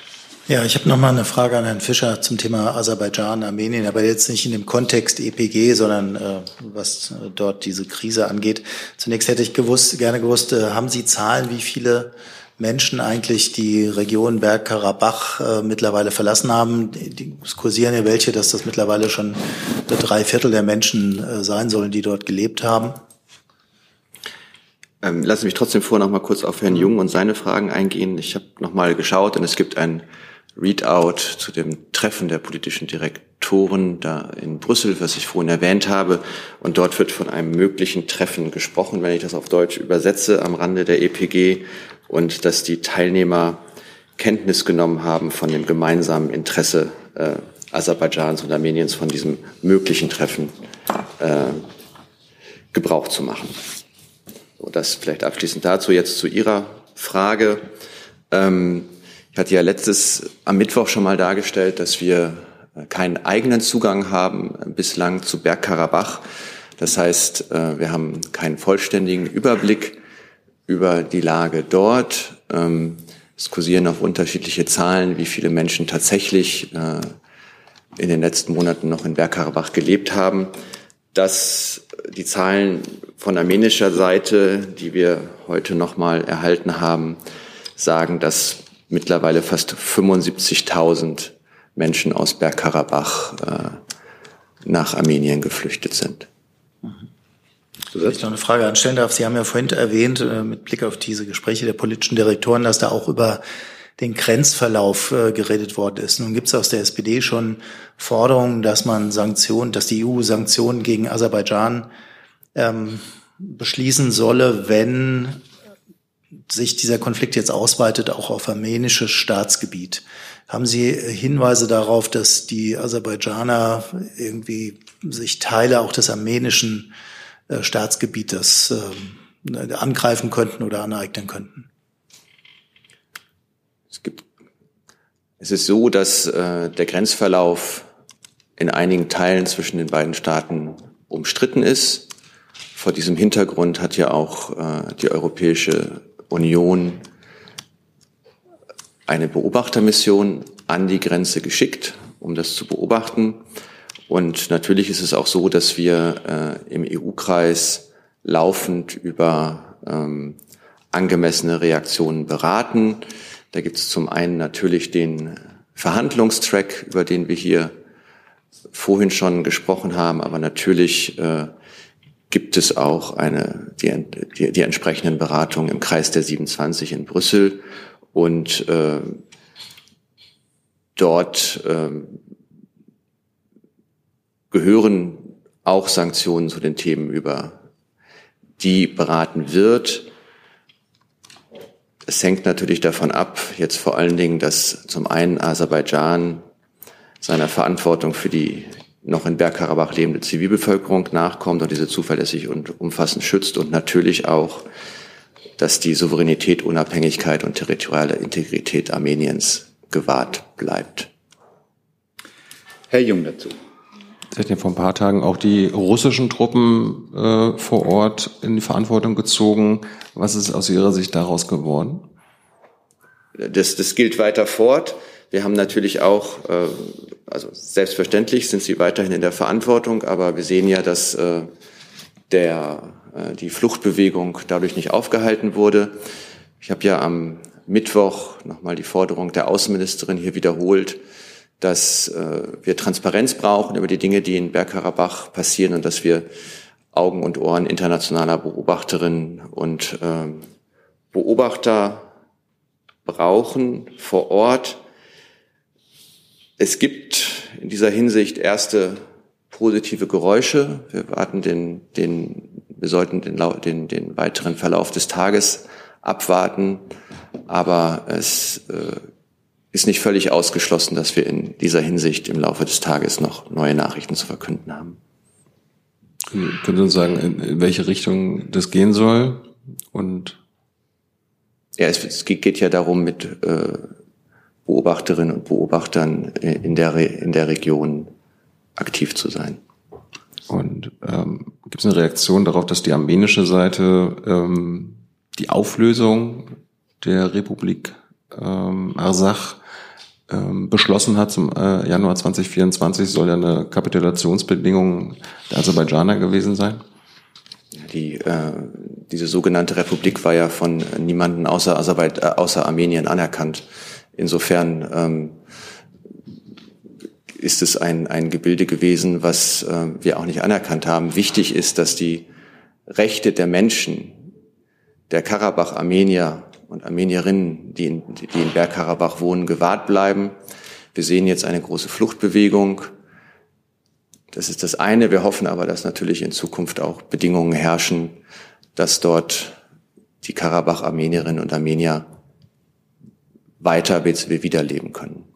[0.49, 4.03] Ja, ich habe noch mal eine Frage an Herrn Fischer zum Thema Aserbaidschan, Armenien, aber
[4.03, 6.41] jetzt nicht in dem Kontext EPG, sondern äh,
[6.73, 8.63] was äh, dort diese Krise angeht.
[8.97, 12.11] Zunächst hätte ich gewusst, gerne gewusst, äh, haben Sie Zahlen, wie viele
[12.59, 16.91] Menschen eigentlich die Region Bergkarabach äh, mittlerweile verlassen haben.
[16.91, 19.33] Die, die kursieren ja welche, dass das mittlerweile schon
[19.87, 22.93] drei Viertel der Menschen äh, sein sollen, die dort gelebt haben.
[25.01, 27.71] Ähm, lassen Sie mich trotzdem vor noch mal kurz auf Herrn Jung und seine Fragen
[27.71, 28.17] eingehen.
[28.17, 30.03] Ich habe noch mal geschaut und es gibt ein
[30.57, 36.19] Readout zu dem Treffen der politischen Direktoren da in Brüssel, was ich vorhin erwähnt habe.
[36.59, 40.55] Und dort wird von einem möglichen Treffen gesprochen, wenn ich das auf Deutsch übersetze, am
[40.55, 41.63] Rande der EPG
[42.09, 43.59] und dass die Teilnehmer
[44.17, 47.35] Kenntnis genommen haben von dem gemeinsamen Interesse äh,
[47.71, 50.49] Aserbaidschans und Armeniens von diesem möglichen Treffen
[51.19, 51.45] äh,
[52.73, 53.47] Gebrauch zu machen.
[54.59, 55.91] So, das vielleicht abschließend dazu.
[55.91, 57.61] Jetzt zu Ihrer Frage.
[58.31, 58.85] Ähm,
[59.31, 62.33] ich hatte ja letztes am Mittwoch schon mal dargestellt, dass wir
[62.89, 66.21] keinen eigenen Zugang haben bislang zu Bergkarabach.
[66.77, 69.99] Das heißt, äh, wir haben keinen vollständigen Überblick
[70.69, 72.35] über die Lage dort.
[72.53, 72.97] Ähm,
[73.35, 77.01] es kursieren auch unterschiedliche Zahlen, wie viele Menschen tatsächlich äh,
[77.97, 80.47] in den letzten Monaten noch in Bergkarabach gelebt haben.
[81.15, 82.81] Dass die Zahlen
[83.17, 87.17] von armenischer Seite, die wir heute nochmal erhalten haben,
[87.75, 88.57] sagen, dass
[88.89, 91.31] mittlerweile fast 75.000
[91.73, 93.69] Menschen aus Bergkarabach äh,
[94.65, 96.27] nach Armenien geflüchtet sind.
[97.93, 99.11] Wenn ich noch eine Frage anstellen darf.
[99.11, 102.79] Sie haben ja vorhin erwähnt, äh, mit Blick auf diese Gespräche der politischen Direktoren, dass
[102.79, 103.41] da auch über
[103.99, 106.19] den Grenzverlauf äh, geredet worden ist.
[106.19, 107.57] Nun gibt es aus der SPD schon
[107.97, 111.89] Forderungen, dass man Sanktionen, dass die EU Sanktionen gegen Aserbaidschan
[112.55, 112.99] ähm,
[113.39, 115.41] beschließen solle, wenn
[116.51, 120.03] sich dieser Konflikt jetzt ausweitet, auch auf armenisches Staatsgebiet.
[120.47, 123.83] Haben Sie Hinweise darauf, dass die Aserbaidschaner
[124.17, 126.93] irgendwie sich Teile auch des armenischen
[127.49, 131.69] äh, Staatsgebietes äh, angreifen könnten oder aneignen könnten?
[133.89, 134.23] Es gibt,
[135.39, 137.83] es ist so, dass äh, der Grenzverlauf
[138.55, 140.75] in einigen Teilen zwischen den beiden Staaten
[141.07, 142.09] umstritten ist.
[142.75, 146.99] Vor diesem Hintergrund hat ja auch äh, die Europäische Union
[149.07, 153.33] eine Beobachtermission an die Grenze geschickt, um das zu beobachten.
[154.09, 157.91] Und natürlich ist es auch so, dass wir äh, im EU-Kreis
[158.23, 160.35] laufend über ähm,
[160.91, 162.97] angemessene Reaktionen beraten.
[163.51, 165.39] Da gibt es zum einen natürlich den
[165.75, 167.69] Verhandlungstrack, über den wir hier
[168.71, 171.47] vorhin schon gesprochen haben, aber natürlich äh,
[172.31, 173.93] gibt es auch eine, die,
[174.37, 177.61] die, die entsprechenden Beratungen im Kreis der 27 in Brüssel
[178.11, 179.01] und äh,
[180.95, 181.89] dort äh,
[184.51, 185.17] gehören
[185.63, 187.59] auch Sanktionen zu den Themen, über
[188.61, 190.11] die beraten wird.
[192.05, 196.41] Es hängt natürlich davon ab, jetzt vor allen Dingen, dass zum einen Aserbaidschan
[197.19, 198.65] seiner Verantwortung für die
[199.03, 204.63] noch in Bergkarabach lebende Zivilbevölkerung nachkommt und diese zuverlässig und umfassend schützt und natürlich auch,
[205.57, 211.09] dass die Souveränität, Unabhängigkeit und territoriale Integrität Armeniens gewahrt bleibt.
[212.89, 213.49] Herr Jung dazu.
[214.47, 219.15] Ja vor ein paar Tagen auch die russischen Truppen äh, vor Ort in die Verantwortung
[219.15, 219.81] gezogen.
[220.13, 221.99] Was ist aus Ihrer Sicht daraus geworden?
[223.33, 224.95] Das, das gilt weiter fort.
[225.31, 226.67] Wir haben natürlich auch, äh,
[227.25, 231.41] also selbstverständlich sind sie weiterhin in der Verantwortung, aber wir sehen ja, dass äh,
[232.31, 235.91] der, äh, die Fluchtbewegung dadurch nicht aufgehalten wurde.
[236.59, 237.37] Ich habe ja am
[237.67, 240.97] Mittwoch nochmal die Forderung der Außenministerin hier wiederholt,
[241.59, 246.23] dass äh, wir Transparenz brauchen über die Dinge, die in Bergkarabach passieren und dass wir
[246.91, 250.31] Augen und Ohren internationaler Beobachterinnen und äh,
[251.11, 252.01] Beobachter
[253.05, 254.77] brauchen vor Ort,
[256.57, 258.97] es gibt in dieser Hinsicht erste
[259.49, 260.81] positive Geräusche.
[260.91, 265.67] Wir warten den, den, wir sollten den, den, den weiteren Verlauf des Tages
[266.01, 266.79] abwarten.
[267.47, 268.97] Aber es äh,
[269.79, 273.73] ist nicht völlig ausgeschlossen, dass wir in dieser Hinsicht im Laufe des Tages noch neue
[273.73, 274.97] Nachrichten zu verkünden haben.
[276.65, 279.41] Können Sie uns sagen, in welche Richtung das gehen soll?
[279.93, 280.37] Und
[281.77, 283.77] ja, es, es geht ja darum, mit äh,
[284.65, 288.09] Beobachterinnen und Beobachtern in der, in der Region
[288.75, 289.59] aktiv zu sein.
[290.49, 294.95] Und ähm, gibt es eine Reaktion darauf, dass die armenische Seite ähm,
[295.39, 296.49] die Auflösung
[297.05, 297.95] der Republik
[298.37, 299.58] ähm, Arsach
[300.31, 305.15] ähm, beschlossen hat zum äh, Januar 2024, soll ja eine Kapitulationsbedingung
[305.51, 306.81] der Aserbaidschaner gewesen sein?
[307.93, 308.51] Die, äh,
[309.11, 313.63] diese sogenannte Republik war ja von niemanden außer, Aserbaid, äh, außer Armenien anerkannt.
[314.15, 315.29] Insofern ähm,
[317.37, 321.15] ist es ein, ein Gebilde gewesen, was äh, wir auch nicht anerkannt haben.
[321.15, 322.25] Wichtig ist, dass die
[322.87, 324.11] Rechte der Menschen,
[325.11, 330.31] der Karabach-Armenier und Armenierinnen, die in, die in Bergkarabach wohnen, gewahrt bleiben.
[330.93, 332.81] Wir sehen jetzt eine große Fluchtbewegung.
[334.31, 335.09] Das ist das eine.
[335.09, 338.11] Wir hoffen aber, dass natürlich in Zukunft auch Bedingungen herrschen,
[338.75, 339.63] dass dort
[340.25, 342.05] die Karabach-Armenierinnen und Armenier
[343.59, 345.28] weiter wiederleben können.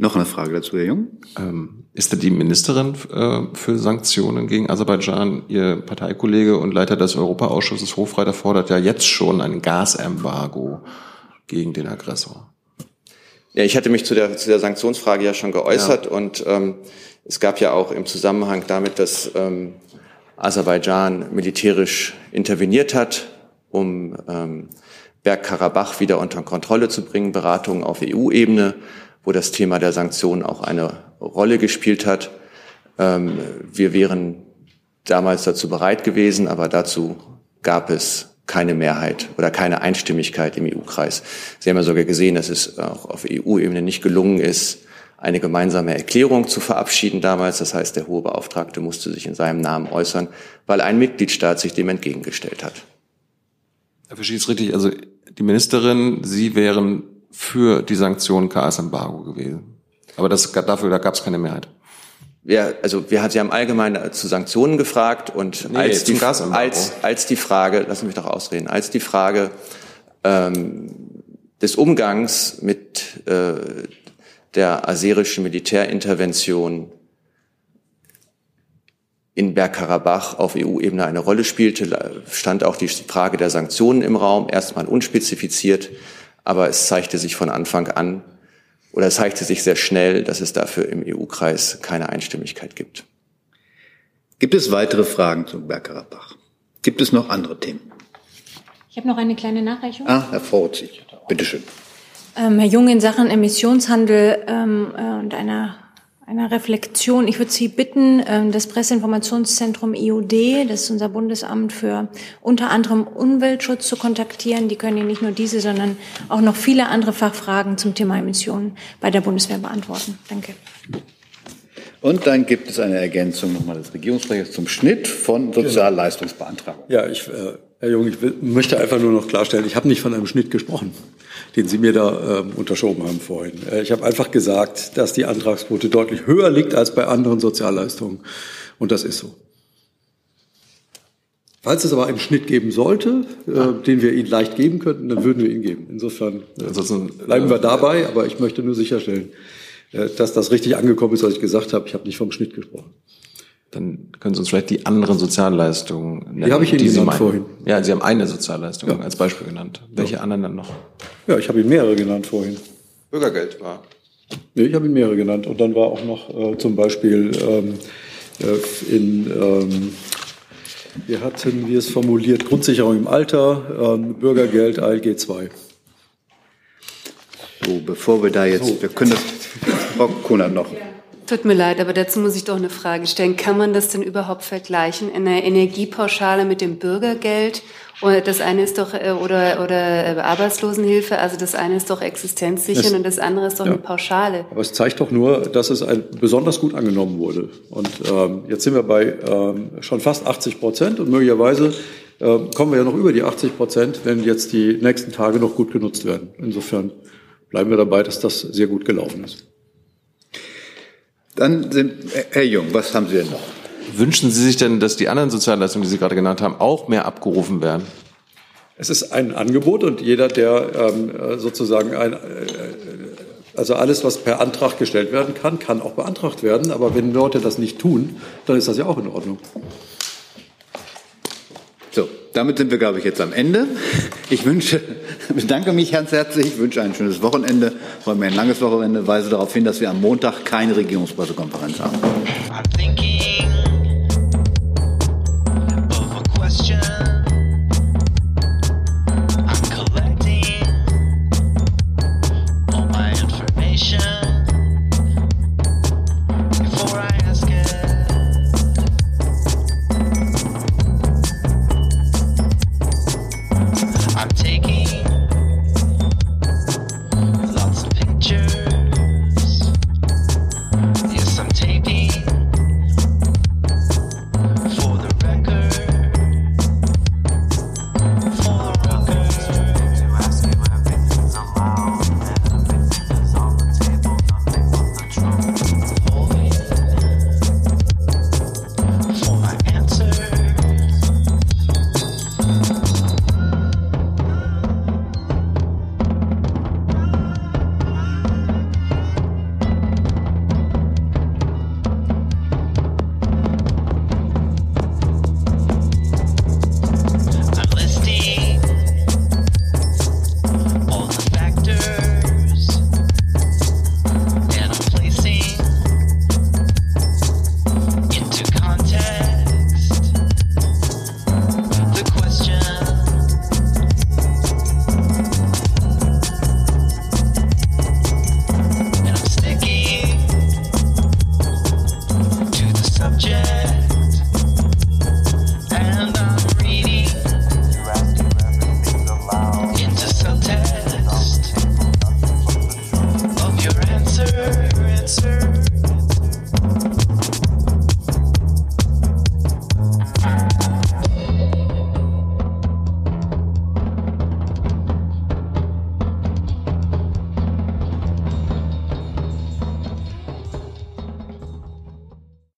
[0.00, 1.08] Noch eine Frage dazu, Herr Jung.
[1.36, 7.16] Ähm, ist da die Ministerin äh, für Sanktionen gegen Aserbaidschan, Ihr Parteikollege und Leiter des
[7.16, 10.82] Europaausschusses Hofreiter fordert ja jetzt schon ein Gasembargo
[11.48, 12.48] gegen den Aggressor?
[13.54, 16.12] Ja, ich hatte mich zu der, zu der Sanktionsfrage ja schon geäußert ja.
[16.12, 16.76] und ähm,
[17.24, 19.74] es gab ja auch im Zusammenhang damit, dass ähm,
[20.36, 23.26] Aserbaidschan militärisch interveniert hat,
[23.70, 24.68] um ähm,
[25.24, 28.76] Bergkarabach wieder unter Kontrolle zu bringen, Beratungen auf EU-Ebene,
[29.28, 30.88] wo das Thema der Sanktionen auch eine
[31.20, 32.30] Rolle gespielt hat.
[32.98, 33.38] Ähm,
[33.70, 34.36] wir wären
[35.04, 37.16] damals dazu bereit gewesen, aber dazu
[37.60, 41.22] gab es keine Mehrheit oder keine Einstimmigkeit im EU-Kreis.
[41.58, 44.78] Sie haben ja sogar gesehen, dass es auch auf EU-Ebene nicht gelungen ist,
[45.18, 47.58] eine gemeinsame Erklärung zu verabschieden damals.
[47.58, 50.28] Das heißt, der hohe Beauftragte musste sich in seinem Namen äußern,
[50.66, 52.82] weil ein Mitgliedstaat sich dem entgegengestellt hat.
[54.08, 54.72] Herr Fischi ist richtig.
[54.72, 54.90] Also
[55.30, 59.76] die Ministerin, Sie wären für die Sanktionen KS-Embargo gewesen.
[60.16, 61.68] Aber das, dafür da gab es keine Mehrheit.
[62.44, 67.26] Ja, also wir, Sie haben allgemein zu Sanktionen gefragt und Nee, als, die, als, als
[67.26, 69.50] die Frage, lassen Sie mich doch ausreden, als die Frage
[70.24, 70.90] ähm,
[71.60, 73.54] des Umgangs mit äh,
[74.54, 76.90] der aserischen Militärintervention
[79.34, 84.48] in Bergkarabach auf EU-Ebene eine Rolle spielte, stand auch die Frage der Sanktionen im Raum,
[84.50, 85.90] erstmal unspezifiziert,
[86.48, 88.24] aber es zeigte sich von Anfang an
[88.92, 93.04] oder es zeigte sich sehr schnell, dass es dafür im EU-Kreis keine Einstimmigkeit gibt.
[94.38, 96.36] Gibt es weitere Fragen zu Bergkarabach?
[96.80, 97.92] Gibt es noch andere Themen?
[98.90, 100.08] Ich habe noch eine kleine Nachreichung.
[100.08, 101.62] Ah, Herr Vorzig, bitteschön.
[102.34, 105.76] Ähm, Herr Jung, in Sachen Emissionshandel ähm, äh, und einer,
[106.28, 112.08] einer Reflexion, ich würde Sie bitten, ähm, das Presseinformationszentrum IUD, das ist unser Bundesamt für
[112.42, 114.68] unter anderem Umweltschutz, zu kontaktieren.
[114.68, 115.96] Die können Ihnen nicht nur diese, sondern
[116.28, 120.18] auch noch viele andere Fachfragen zum Thema Emissionen bei der Bundeswehr beantworten.
[120.28, 120.54] Danke.
[122.02, 126.84] Und dann gibt es eine Ergänzung nochmal des Regierungssprechers zum Schnitt von Sozialleistungsbeantragung.
[126.88, 130.00] Ja, ich, äh, Herr Jung, ich will, möchte einfach nur noch klarstellen, ich habe nicht
[130.00, 130.92] von einem Schnitt gesprochen,
[131.54, 133.54] den Sie mir da ähm, unterschoben haben vorhin.
[133.70, 138.20] Äh, ich habe einfach gesagt, dass die Antragsquote deutlich höher liegt als bei anderen Sozialleistungen.
[138.80, 139.34] Und das ist so.
[141.62, 145.22] Falls es aber einen Schnitt geben sollte, äh, den wir Ihnen leicht geben könnten, dann
[145.22, 145.86] würden wir ihn geben.
[145.88, 149.30] Insofern äh, bleiben wir dabei, aber ich möchte nur sicherstellen,
[149.92, 151.86] äh, dass das richtig angekommen ist, was ich gesagt habe.
[151.86, 152.92] Ich habe nicht vom Schnitt gesprochen.
[153.70, 156.46] Dann können Sie uns vielleicht die anderen Sozialleistungen nennen.
[156.46, 157.18] Die habe ich Ihnen Sie genannt meinen.
[157.18, 157.44] vorhin.
[157.66, 158.98] Ja, Sie haben eine Sozialleistung Ja.
[159.00, 159.82] als Beispiel genannt.
[159.94, 160.70] Welche anderen dann noch?
[161.26, 162.56] Ja, ich habe Ihnen mehrere genannt vorhin.
[163.10, 163.82] Bürgergeld war.
[164.54, 165.46] Nee, ich habe Ihnen mehrere genannt.
[165.46, 167.74] Und dann war auch noch äh, zum Beispiel ähm,
[168.40, 169.92] äh, in, ähm,
[171.06, 175.50] wie hatten wir es formuliert, Grundsicherung im Alter, ähm, Bürgergeld, ALG 2.
[177.66, 179.20] So, bevor wir da jetzt, wir können das,
[179.96, 180.66] Frau Kunert noch.
[181.28, 183.36] Tut mir leid, aber dazu muss ich doch eine Frage stellen.
[183.36, 185.10] Kann man das denn überhaupt vergleichen?
[185.14, 187.62] Eine Energiepauschale mit dem Bürgergeld?
[188.00, 192.00] Oder das eine ist doch, äh, oder, oder äh, Arbeitslosenhilfe, also das eine ist doch
[192.00, 193.72] existenzsichern und das andere ist doch ja.
[193.72, 194.46] eine Pauschale.
[194.50, 197.50] Aber es zeigt doch nur, dass es ein, besonders gut angenommen wurde.
[197.68, 201.74] Und ähm, jetzt sind wir bei ähm, schon fast 80 Prozent und möglicherweise
[202.20, 205.56] ähm, kommen wir ja noch über die 80 Prozent, wenn jetzt die nächsten Tage noch
[205.56, 206.30] gut genutzt werden.
[206.38, 206.92] Insofern
[207.50, 209.47] bleiben wir dabei, dass das sehr gut gelaufen ist.
[211.38, 211.92] Dann sind,
[212.30, 213.40] Herr Jung, was haben Sie denn noch?
[213.96, 217.04] Wünschen Sie sich denn, dass die anderen Sozialleistungen, die Sie gerade genannt haben, auch mehr
[217.04, 217.86] abgerufen werden?
[218.76, 222.16] Es ist ein Angebot und jeder, der ähm, äh, sozusagen ein, äh,
[223.54, 226.72] also alles, was per Antrag gestellt werden kann, kann auch beantragt werden.
[226.72, 228.16] Aber wenn Leute das nicht tun,
[228.46, 229.38] dann ist das ja auch in Ordnung.
[231.92, 233.68] So, damit sind wir, glaube ich, jetzt am Ende.
[234.28, 234.80] Ich wünsche,
[235.28, 237.74] bedanke mich ganz herzlich, ich wünsche ein schönes Wochenende,
[238.08, 243.07] vor allem ein langes Wochenende, weise darauf hin, dass wir am Montag keine Regierungspressekonferenz haben.